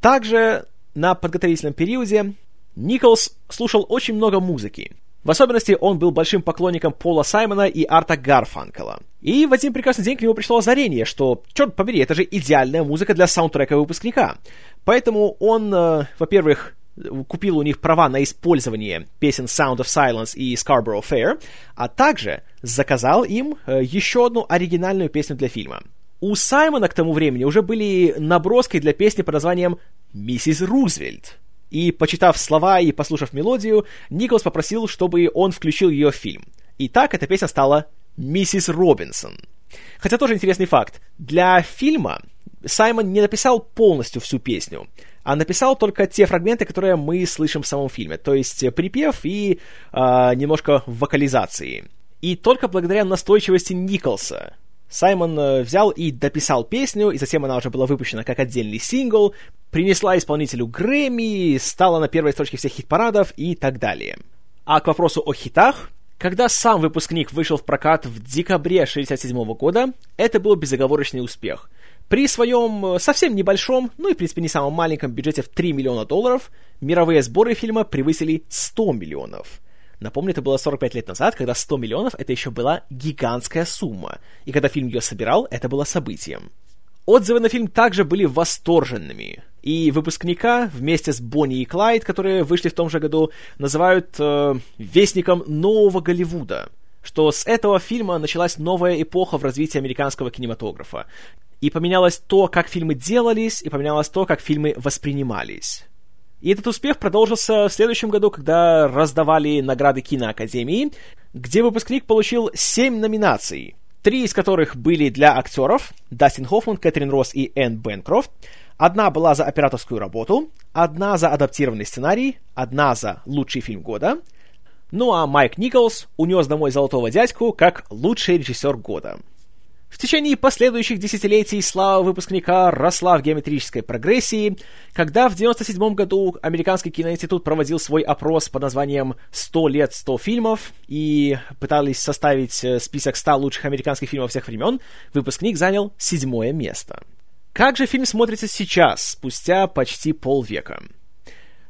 Также 0.00 0.64
на 0.94 1.14
подготовительном 1.14 1.74
периоде 1.74 2.32
Николс 2.76 3.36
слушал 3.50 3.84
очень 3.86 4.14
много 4.14 4.40
музыки. 4.40 4.92
В 5.26 5.30
особенности 5.32 5.76
он 5.80 5.98
был 5.98 6.12
большим 6.12 6.40
поклонником 6.40 6.92
Пола 6.92 7.24
Саймона 7.24 7.66
и 7.66 7.84
Арта 7.84 8.16
Гарфанкела. 8.16 9.00
И 9.20 9.44
в 9.46 9.52
один 9.52 9.72
прекрасный 9.72 10.04
день 10.04 10.16
к 10.16 10.22
нему 10.22 10.34
пришло 10.34 10.58
озарение, 10.58 11.04
что, 11.04 11.42
черт 11.52 11.74
побери, 11.74 11.98
это 11.98 12.14
же 12.14 12.22
идеальная 12.22 12.84
музыка 12.84 13.12
для 13.12 13.26
саундтрека 13.26 13.76
выпускника. 13.76 14.36
Поэтому 14.84 15.36
он, 15.40 15.74
э, 15.74 16.06
во-первых, 16.20 16.76
купил 17.26 17.58
у 17.58 17.62
них 17.62 17.80
права 17.80 18.08
на 18.08 18.22
использование 18.22 19.08
песен 19.18 19.46
Sound 19.46 19.78
of 19.78 19.86
Silence 19.86 20.36
и 20.36 20.54
Scarborough 20.54 21.02
Fair, 21.02 21.42
а 21.74 21.88
также 21.88 22.44
заказал 22.62 23.24
им 23.24 23.56
э, 23.66 23.82
еще 23.82 24.26
одну 24.26 24.46
оригинальную 24.48 25.10
песню 25.10 25.34
для 25.34 25.48
фильма. 25.48 25.82
У 26.20 26.36
Саймона 26.36 26.86
к 26.86 26.94
тому 26.94 27.12
времени 27.12 27.42
уже 27.42 27.62
были 27.62 28.14
наброски 28.16 28.78
для 28.78 28.92
песни 28.92 29.22
под 29.22 29.34
названием 29.34 29.78
«Миссис 30.12 30.62
Рузвельт», 30.62 31.36
и, 31.70 31.92
почитав 31.92 32.38
слова 32.38 32.80
и 32.80 32.92
послушав 32.92 33.32
мелодию, 33.32 33.86
Николас 34.10 34.42
попросил, 34.42 34.88
чтобы 34.88 35.30
он 35.34 35.52
включил 35.52 35.90
ее 35.90 36.10
в 36.10 36.14
фильм. 36.16 36.44
И 36.78 36.88
так 36.88 37.14
эта 37.14 37.26
песня 37.26 37.48
стала 37.48 37.86
«Миссис 38.16 38.68
Робинсон». 38.68 39.38
Хотя 39.98 40.18
тоже 40.18 40.34
интересный 40.34 40.66
факт. 40.66 41.00
Для 41.18 41.62
фильма 41.62 42.22
Саймон 42.64 43.12
не 43.12 43.20
написал 43.20 43.60
полностью 43.60 44.20
всю 44.20 44.38
песню, 44.38 44.88
а 45.22 45.36
написал 45.36 45.76
только 45.76 46.06
те 46.06 46.26
фрагменты, 46.26 46.64
которые 46.64 46.96
мы 46.96 47.26
слышим 47.26 47.62
в 47.62 47.66
самом 47.66 47.88
фильме, 47.88 48.16
то 48.16 48.34
есть 48.34 48.64
припев 48.74 49.24
и 49.24 49.60
э, 49.92 50.34
немножко 50.34 50.82
вокализации. 50.86 51.84
И 52.20 52.36
только 52.36 52.68
благодаря 52.68 53.04
настойчивости 53.04 53.72
Николса 53.72 54.56
Саймон 54.88 55.38
э, 55.38 55.62
взял 55.62 55.90
и 55.90 56.10
дописал 56.10 56.64
песню, 56.64 57.10
и 57.10 57.18
затем 57.18 57.44
она 57.44 57.56
уже 57.56 57.70
была 57.70 57.86
выпущена 57.86 58.22
как 58.22 58.38
отдельный 58.38 58.78
сингл, 58.78 59.34
принесла 59.70 60.16
исполнителю 60.16 60.66
Грэмми, 60.66 61.58
стала 61.58 61.98
на 61.98 62.08
первой 62.08 62.32
строчке 62.32 62.56
всех 62.56 62.72
хит-парадов 62.72 63.32
и 63.36 63.54
так 63.54 63.78
далее. 63.78 64.18
А 64.64 64.80
к 64.80 64.86
вопросу 64.86 65.22
о 65.24 65.32
хитах, 65.32 65.90
когда 66.18 66.48
сам 66.48 66.80
выпускник 66.80 67.32
вышел 67.32 67.56
в 67.56 67.64
прокат 67.64 68.06
в 68.06 68.22
декабре 68.22 68.82
1967 68.82 69.54
года, 69.54 69.92
это 70.16 70.40
был 70.40 70.54
безоговорочный 70.54 71.22
успех. 71.22 71.68
При 72.08 72.28
своем 72.28 72.86
э, 72.86 72.98
совсем 73.00 73.34
небольшом, 73.34 73.90
ну 73.98 74.08
и 74.08 74.14
в 74.14 74.16
принципе 74.16 74.40
не 74.40 74.48
самом 74.48 74.72
маленьком 74.72 75.10
бюджете 75.10 75.42
в 75.42 75.48
3 75.48 75.72
миллиона 75.72 76.04
долларов, 76.04 76.52
мировые 76.80 77.22
сборы 77.22 77.54
фильма 77.54 77.82
превысили 77.84 78.44
100 78.48 78.92
миллионов– 78.92 79.60
Напомню, 80.00 80.32
это 80.32 80.42
было 80.42 80.56
45 80.56 80.94
лет 80.94 81.08
назад, 81.08 81.34
когда 81.34 81.54
100 81.54 81.76
миллионов 81.78 82.14
это 82.18 82.32
еще 82.32 82.50
была 82.50 82.82
гигантская 82.90 83.64
сумма. 83.64 84.18
И 84.44 84.52
когда 84.52 84.68
фильм 84.68 84.88
ее 84.88 85.00
собирал, 85.00 85.46
это 85.50 85.68
было 85.68 85.84
событием. 85.84 86.50
Отзывы 87.06 87.40
на 87.40 87.48
фильм 87.48 87.68
также 87.68 88.04
были 88.04 88.24
восторженными. 88.24 89.42
И 89.62 89.90
выпускника 89.90 90.70
вместе 90.72 91.12
с 91.12 91.20
Бонни 91.20 91.60
и 91.60 91.64
Клайд, 91.64 92.04
которые 92.04 92.42
вышли 92.42 92.68
в 92.68 92.74
том 92.74 92.90
же 92.90 93.00
году, 93.00 93.30
называют 93.58 94.16
э, 94.18 94.54
вестником 94.76 95.44
нового 95.46 96.00
Голливуда. 96.00 96.68
Что 97.02 97.30
с 97.30 97.46
этого 97.46 97.78
фильма 97.78 98.18
началась 98.18 98.58
новая 98.58 99.00
эпоха 99.00 99.38
в 99.38 99.44
развитии 99.44 99.78
американского 99.78 100.30
кинематографа. 100.30 101.06
И 101.60 101.70
поменялось 101.70 102.18
то, 102.18 102.48
как 102.48 102.68
фильмы 102.68 102.94
делались, 102.94 103.62
и 103.62 103.70
поменялось 103.70 104.08
то, 104.08 104.26
как 104.26 104.40
фильмы 104.40 104.74
воспринимались. 104.76 105.86
И 106.40 106.52
этот 106.52 106.66
успех 106.66 106.98
продолжился 106.98 107.68
в 107.68 107.72
следующем 107.72 108.10
году, 108.10 108.30
когда 108.30 108.88
раздавали 108.88 109.60
награды 109.60 110.00
киноакадемии, 110.02 110.92
где 111.32 111.62
выпускник 111.62 112.04
получил 112.04 112.50
семь 112.54 112.98
номинаций, 112.98 113.74
три 114.02 114.24
из 114.24 114.34
которых 114.34 114.76
были 114.76 115.08
для 115.08 115.36
актеров 115.36 115.92
Дастин 116.10 116.44
Хоффман, 116.44 116.76
Кэтрин 116.76 117.10
Росс 117.10 117.34
и 117.34 117.52
Энн 117.54 117.76
Бенкрофт, 117.76 118.30
Одна 118.78 119.10
была 119.10 119.34
за 119.34 119.44
операторскую 119.44 119.98
работу, 119.98 120.50
одна 120.74 121.16
за 121.16 121.30
адаптированный 121.30 121.86
сценарий, 121.86 122.38
одна 122.54 122.94
за 122.94 123.22
лучший 123.24 123.62
фильм 123.62 123.80
года. 123.80 124.18
Ну 124.90 125.14
а 125.14 125.26
Майк 125.26 125.56
Николс 125.56 126.08
унес 126.18 126.46
домой 126.46 126.70
золотого 126.70 127.10
дядьку 127.10 127.52
как 127.52 127.86
лучший 127.88 128.36
режиссер 128.36 128.76
года. 128.76 129.18
В 129.96 129.98
течение 129.98 130.36
последующих 130.36 130.98
десятилетий 130.98 131.62
слава 131.62 132.02
выпускника 132.02 132.70
росла 132.70 133.16
в 133.16 133.22
геометрической 133.22 133.82
прогрессии, 133.82 134.58
когда 134.92 135.22
в 135.30 135.32
1997 135.32 135.94
году 135.94 136.36
Американский 136.42 136.90
киноинститут 136.90 137.42
проводил 137.42 137.78
свой 137.78 138.02
опрос 138.02 138.50
под 138.50 138.60
названием 138.60 139.14
«100 139.32 139.70
лет, 139.70 139.94
100 139.94 140.18
фильмов» 140.18 140.74
и 140.86 141.38
пытались 141.60 141.98
составить 141.98 142.62
э, 142.62 142.78
список 142.78 143.16
100 143.16 143.36
лучших 143.38 143.64
американских 143.64 144.10
фильмов 144.10 144.28
всех 144.32 144.48
времен, 144.48 144.80
выпускник 145.14 145.56
занял 145.56 145.94
седьмое 145.96 146.52
место. 146.52 147.02
Как 147.54 147.78
же 147.78 147.86
фильм 147.86 148.04
смотрится 148.04 148.46
сейчас, 148.46 149.12
спустя 149.12 149.66
почти 149.66 150.12
полвека? 150.12 150.82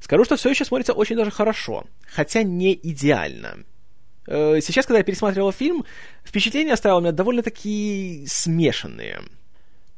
Скажу, 0.00 0.24
что 0.24 0.34
все 0.34 0.50
еще 0.50 0.64
смотрится 0.64 0.94
очень 0.94 1.14
даже 1.14 1.30
хорошо, 1.30 1.84
хотя 2.12 2.42
не 2.42 2.74
идеально– 2.74 3.58
сейчас, 4.26 4.86
когда 4.86 4.98
я 4.98 5.04
пересматривал 5.04 5.52
фильм, 5.52 5.84
впечатления 6.24 6.72
оставило 6.72 6.98
у 6.98 7.00
меня 7.00 7.12
довольно-таки 7.12 8.24
смешанные. 8.26 9.20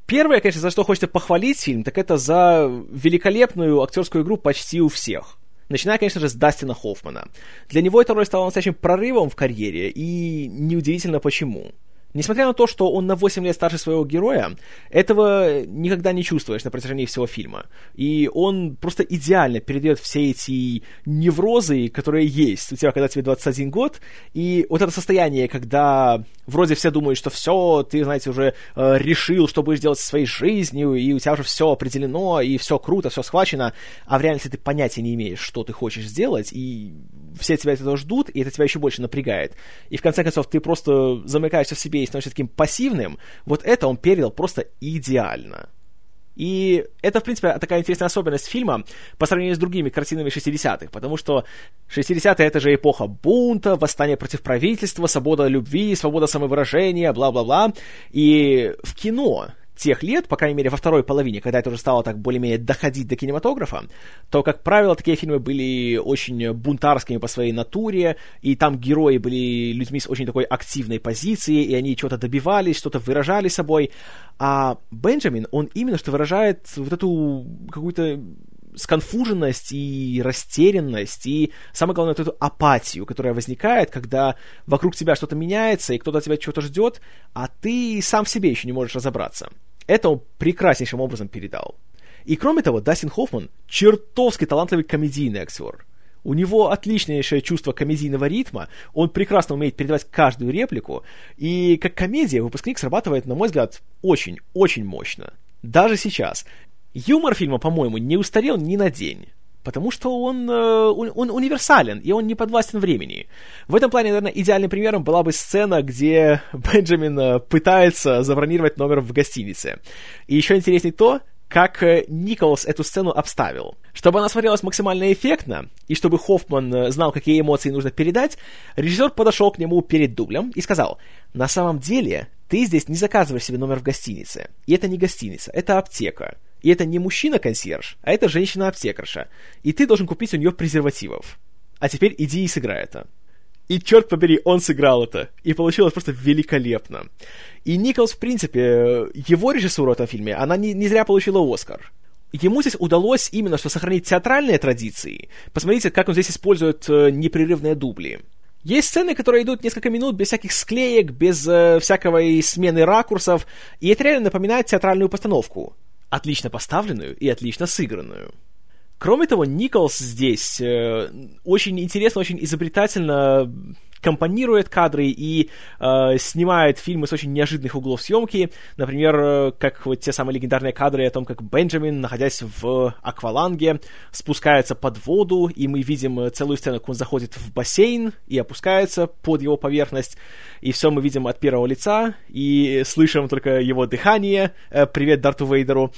Первое, 0.07 0.41
конечно, 0.41 0.61
за 0.61 0.71
что 0.71 0.85
хочется 0.85 1.07
похвалить 1.07 1.61
фильм, 1.61 1.85
так 1.85 1.99
это 1.99 2.17
за 2.17 2.67
великолепную 2.91 3.83
актерскую 3.83 4.25
игру 4.25 4.39
почти 4.39 4.81
у 4.81 4.89
всех. 4.89 5.39
Начиная, 5.69 5.99
конечно 5.99 6.21
же, 6.21 6.31
с 6.31 6.35
Дастина 6.35 6.73
Хоффмана. 6.73 7.29
Для 7.69 7.83
него 7.83 8.01
эта 8.01 8.15
роль 8.15 8.25
стала 8.25 8.47
настоящим 8.47 8.73
прорывом 8.73 9.29
в 9.29 9.37
карьере, 9.37 9.91
и 9.91 10.49
неудивительно 10.49 11.21
почему. 11.21 11.73
Несмотря 12.15 12.47
на 12.47 12.55
то, 12.55 12.67
что 12.67 12.91
он 12.91 13.07
на 13.07 13.17
8 13.17 13.45
лет 13.45 13.55
старше 13.55 13.77
своего 13.77 14.05
героя, 14.05 14.57
этого 14.91 15.63
никогда 15.65 16.13
не 16.13 16.25
чувствуешь 16.25 16.65
на 16.65 16.71
протяжении 16.71 17.05
всего 17.05 17.27
фильма. 17.27 17.67
И 17.95 18.31
он 18.33 18.77
просто 18.77 19.03
идеально 19.03 19.61
передает 19.61 19.99
все 19.99 20.31
эти 20.31 20.83
неврозы, 21.05 21.89
которые 21.89 22.27
есть 22.27 22.73
у 22.73 22.77
тебя, 22.77 22.93
когда 22.93 23.09
тебе 23.09 23.23
21 23.23 23.71
год, 23.71 24.01
и 24.33 24.67
вот 24.71 24.81
это 24.81 24.91
состояние, 24.91 25.49
когда 25.49 26.25
вроде 26.47 26.75
все 26.75 26.91
думают, 26.91 27.19
что 27.19 27.29
все, 27.29 27.83
ты, 27.83 28.03
знаете, 28.05 28.31
уже 28.31 28.55
э, 28.75 28.99
решил, 28.99 29.47
что 29.47 29.63
будешь 29.63 29.81
делать 29.81 29.99
со 29.99 30.07
своей 30.07 30.27
жизнью, 30.27 30.95
и 30.95 31.13
у 31.13 31.19
тебя 31.19 31.35
уже 31.35 31.43
все 31.43 31.71
определено, 31.71 32.41
и 32.41 32.57
все 32.57 32.79
круто, 32.79 33.11
все 33.11 33.23
схвачено, 33.23 33.75
а 34.07 34.19
в 34.19 34.23
реальности 34.23 34.49
ты 34.49 34.57
понятия 34.57 35.03
не 35.03 35.15
имеешь, 35.15 35.41
что 35.41 35.63
ты 35.63 35.75
хочешь 35.75 36.07
сделать, 36.07 36.53
и 36.53 36.95
все 37.39 37.57
тебя 37.57 37.73
этого 37.73 37.97
ждут, 37.97 38.29
и 38.31 38.41
это 38.41 38.51
тебя 38.51 38.65
еще 38.65 38.79
больше 38.79 39.03
напрягает. 39.03 39.55
И 39.91 39.97
в 39.97 40.03
конце 40.03 40.23
концов 40.23 40.49
ты 40.49 40.61
просто 40.61 41.27
замыкаешься 41.27 41.75
в 41.75 41.79
себе 41.79 42.03
и 42.03 42.07
становишься 42.07 42.31
таким 42.31 42.49
пассивным. 42.49 43.19
Вот 43.45 43.65
это 43.65 43.87
он 43.87 43.97
передал 43.97 44.31
просто 44.31 44.67
идеально. 44.81 45.69
И 46.39 46.85
это, 47.03 47.19
в 47.19 47.25
принципе, 47.25 47.59
такая 47.59 47.81
интересная 47.81 48.07
особенность 48.07 48.47
фильма 48.47 48.85
по 49.19 49.27
сравнению 49.27 49.57
с 49.57 49.59
другими 49.59 49.89
картинами 49.89 50.29
60-х, 50.29 50.89
потому 50.93 51.17
что 51.17 51.45
60-е— 51.93 52.35
это 52.47 52.61
же 52.61 52.73
эпоха 52.73 53.09
бунта, 53.09 53.75
восстания 53.75 54.17
против 54.17 54.43
правительства, 54.43 55.09
свобода 55.09 55.49
любви, 55.49 55.97
свобода 55.97 56.29
самовыражения, 56.29 57.13
бла-бла-бла. 57.13 57.73
И 58.13 58.73
в 58.85 58.95
кино 58.95 59.49
тех 59.79 60.03
лет, 60.03 60.29
по 60.29 60.37
крайней 60.37 60.57
мере, 60.57 60.71
во 60.71 60.77
второй 60.77 61.03
половине, 61.03 61.41
когда 61.41 61.61
это 61.61 61.71
уже 61.71 61.79
стало 61.79 62.03
так 62.03 62.19
более-менее 62.19 62.59
доходить 62.59 63.09
до 63.09 63.17
кинематографа, 63.17 63.85
то, 64.31 64.43
как 64.43 64.63
правило, 64.63 64.95
такие 64.95 65.17
фильмы 65.17 65.39
были 65.39 65.97
очень 65.97 66.53
бунтарскими 66.53 67.19
по 67.19 67.29
своей 67.29 67.53
натуре, 67.53 68.17
и 68.43 68.57
там 68.57 68.79
герои 68.79 69.19
были 69.19 69.73
людьми 69.73 70.01
с 70.01 70.09
очень 70.09 70.27
такой 70.27 70.45
активной 70.45 71.01
позицией, 71.01 71.65
и 71.65 71.75
они 71.75 71.97
чего-то 71.97 72.19
добивались, 72.19 72.77
что-то 72.77 72.99
выражали 72.99 73.49
собой. 73.49 73.93
А 74.39 74.79
Бенджамин, 74.91 75.47
он 75.51 75.71
именно 75.75 75.99
что 75.99 76.11
выражает 76.11 76.67
вот 76.77 76.93
эту 76.93 77.47
какую-то 77.71 78.21
сконфуженность 78.79 79.73
и 79.73 80.21
растерянность, 80.25 81.27
и 81.27 81.53
самое 81.73 81.95
главное, 81.95 82.15
вот 82.15 82.21
эту 82.21 82.37
апатию, 82.39 83.07
которая 83.07 83.35
возникает, 83.35 83.91
когда 83.91 84.37
вокруг 84.67 84.95
тебя 84.97 85.17
что-то 85.17 85.37
меняется, 85.37 85.95
и 85.95 85.99
кто-то 85.99 86.19
от 86.19 86.25
тебя 86.25 86.37
чего-то 86.37 86.61
ждет, 86.61 87.01
а 87.35 87.49
ты 87.49 88.01
сам 88.03 88.25
в 88.25 88.29
себе 88.29 88.51
еще 88.51 88.67
не 88.67 88.73
можешь 88.73 88.95
разобраться. 88.95 89.51
Это 89.89 90.11
он 90.11 90.23
прекраснейшим 90.39 91.01
образом 91.01 91.27
передал. 91.27 91.75
И 92.25 92.37
кроме 92.37 92.63
того, 92.63 92.81
Дастин 92.81 93.09
Хоффман 93.09 93.51
чертовски 93.67 94.45
талантливый 94.45 94.85
комедийный 94.85 95.41
актер. 95.41 95.85
У 96.25 96.35
него 96.35 96.71
отличнейшее 96.71 97.41
чувство 97.41 97.73
комедийного 97.73 98.27
ритма, 98.27 98.69
он 98.93 99.09
прекрасно 99.09 99.55
умеет 99.55 99.77
передавать 99.77 100.07
каждую 100.11 100.53
реплику, 100.53 101.05
и 101.37 101.77
как 101.79 101.95
комедия 101.95 102.43
выпускник 102.43 102.79
срабатывает, 102.79 103.25
на 103.25 103.35
мой 103.35 103.49
взгляд, 103.49 103.81
очень-очень 104.03 104.85
мощно. 104.85 105.33
Даже 105.63 105.97
сейчас, 105.97 106.45
Юмор 106.93 107.35
фильма, 107.35 107.59
по-моему, 107.59 107.99
не 107.99 108.17
устарел 108.17 108.57
ни 108.57 108.77
на 108.77 108.91
день. 108.91 109.29
Потому 109.69 109.91
что 109.91 110.23
он, 110.23 110.49
э, 110.49 110.55
он, 110.55 111.31
универсален, 111.31 111.99
и 111.99 112.11
он 112.11 112.27
не 112.27 112.35
подвластен 112.35 112.79
времени. 112.79 113.27
В 113.67 113.77
этом 113.77 113.91
плане, 113.91 114.09
наверное, 114.13 114.33
идеальным 114.33 114.71
примером 114.71 115.05
была 115.05 115.23
бы 115.23 115.31
сцена, 115.31 115.83
где 115.83 116.41
Бенджамин 116.55 117.19
э, 117.19 117.39
пытается 117.39 118.23
забронировать 118.23 118.79
номер 118.79 119.01
в 119.01 119.13
гостинице. 119.13 119.79
И 120.27 120.37
еще 120.37 120.57
интереснее 120.57 120.95
то, 120.95 121.21
как 121.49 121.83
э, 121.83 122.07
Николас 122.09 122.65
эту 122.65 122.83
сцену 122.83 123.11
обставил. 123.11 123.77
Чтобы 123.93 124.21
она 124.21 124.31
смотрелась 124.31 124.63
максимально 124.63 125.13
эффектно, 125.13 125.69
и 125.87 125.95
чтобы 125.95 126.19
Хоффман 126.19 126.91
знал, 126.91 127.13
какие 127.13 127.39
эмоции 127.39 127.69
нужно 127.69 127.91
передать, 127.91 128.39
режиссер 128.77 129.11
подошел 129.11 129.51
к 129.51 129.59
нему 129.59 129.83
перед 129.83 130.15
дублем 130.15 130.51
и 130.55 130.63
сказал, 130.63 130.97
«На 131.35 131.47
самом 131.47 131.79
деле, 131.79 132.29
ты 132.49 132.65
здесь 132.65 132.89
не 132.89 132.97
заказываешь 132.97 133.45
себе 133.45 133.59
номер 133.59 133.81
в 133.81 133.83
гостинице. 133.83 134.49
И 134.65 134.75
это 134.75 134.89
не 134.89 134.97
гостиница, 134.97 135.51
это 135.53 135.77
аптека. 135.77 136.39
И 136.63 136.71
это 136.71 136.85
не 136.85 136.99
мужчина-консьерж, 136.99 137.99
а 138.03 138.13
это 138.13 138.29
женщина-аптекарша. 138.29 139.29
И 139.63 139.73
ты 139.73 139.87
должен 139.87 140.07
купить 140.07 140.35
у 140.35 140.37
нее 140.37 140.53
презервативов. 140.53 141.39
А 141.79 141.89
теперь 141.89 142.15
иди 142.19 142.45
и 142.45 142.49
сыграй 142.49 142.83
это. 142.83 143.07
И 143.69 143.81
черт 143.81 144.09
побери, 144.09 144.41
он 144.45 144.61
сыграл 144.61 145.05
это. 145.05 145.29
И 145.45 145.53
получилось 145.53 145.93
просто 145.93 146.13
великолепно. 146.13 147.07
И 147.65 147.77
Николс, 147.77 148.13
в 148.13 148.19
принципе, 148.19 149.09
его 149.15 149.53
режиссура 149.53 149.91
в 149.91 149.93
этом 149.93 150.07
фильме, 150.07 150.35
она 150.35 150.57
не, 150.57 150.73
не 150.73 150.89
зря 150.89 151.05
получила 151.05 151.41
Оскар. 151.55 151.93
Ему 152.33 152.63
здесь 152.63 152.77
удалось 152.79 153.29
именно 153.33 153.59
что 153.59 153.69
сохранить 153.69 154.07
театральные 154.07 154.59
традиции. 154.59 155.29
Посмотрите, 155.53 155.91
как 155.91 156.09
он 156.09 156.15
здесь 156.15 156.31
использует 156.31 156.89
э, 156.89 157.11
непрерывные 157.11 157.75
дубли. 157.75 158.21
Есть 158.65 158.89
сцены, 158.89 159.15
которые 159.15 159.45
идут 159.45 159.63
несколько 159.63 159.89
минут 159.89 160.15
без 160.17 160.29
всяких 160.29 160.53
склеек, 160.53 161.13
без 161.13 161.47
э, 161.47 161.79
всякого 161.81 162.21
смены 162.43 162.85
ракурсов, 162.85 163.47
и 163.81 163.89
это 163.89 164.05
реально 164.05 164.25
напоминает 164.25 164.67
театральную 164.67 165.09
постановку 165.09 165.75
отлично 166.11 166.51
поставленную 166.51 167.17
и 167.17 167.29
отлично 167.29 167.67
сыгранную. 167.67 168.35
Кроме 168.99 169.27
того, 169.27 169.45
Николс 169.45 169.99
здесь 169.99 170.61
э, 170.61 171.11
очень 171.45 171.79
интересно, 171.79 172.21
очень 172.21 172.43
изобретательно 172.43 173.53
компонирует 174.01 174.69
кадры 174.69 175.07
и 175.07 175.51
э, 175.81 176.19
снимает 176.19 176.79
фильмы 176.79 177.07
с 177.07 177.13
очень 177.13 177.33
неожиданных 177.33 177.75
углов 177.75 178.03
съемки. 178.03 178.51
Например, 178.77 179.17
э, 179.19 179.53
как 179.59 179.87
вот 179.87 180.01
те 180.01 180.13
самые 180.13 180.37
легендарные 180.37 180.73
кадры 180.73 181.07
о 181.07 181.11
том, 181.11 181.25
как 181.25 181.43
Бенджамин, 181.43 182.01
находясь 182.01 182.43
в 182.43 182.95
акваланге, 183.03 183.81
спускается 184.11 184.75
под 184.75 185.05
воду, 185.07 185.51
и 185.55 185.69
мы 185.69 185.83
видим 185.83 186.31
целую 186.33 186.57
сцену, 186.57 186.79
как 186.79 186.89
он 186.89 186.95
заходит 186.95 187.37
в 187.37 187.53
бассейн 187.53 188.13
и 188.27 188.39
опускается 188.39 189.07
под 189.07 189.43
его 189.43 189.57
поверхность. 189.57 190.17
И 190.61 190.73
все 190.73 190.91
мы 190.91 191.03
видим 191.03 191.27
от 191.27 191.39
первого 191.39 191.67
лица, 191.67 192.15
и 192.29 192.83
слышим 192.85 193.29
только 193.29 193.61
его 193.61 193.87
дыхание. 193.87 194.53
Э, 194.71 194.87
привет 194.87 195.21
Дарту 195.21 195.47
Вейдеру. 195.47 195.93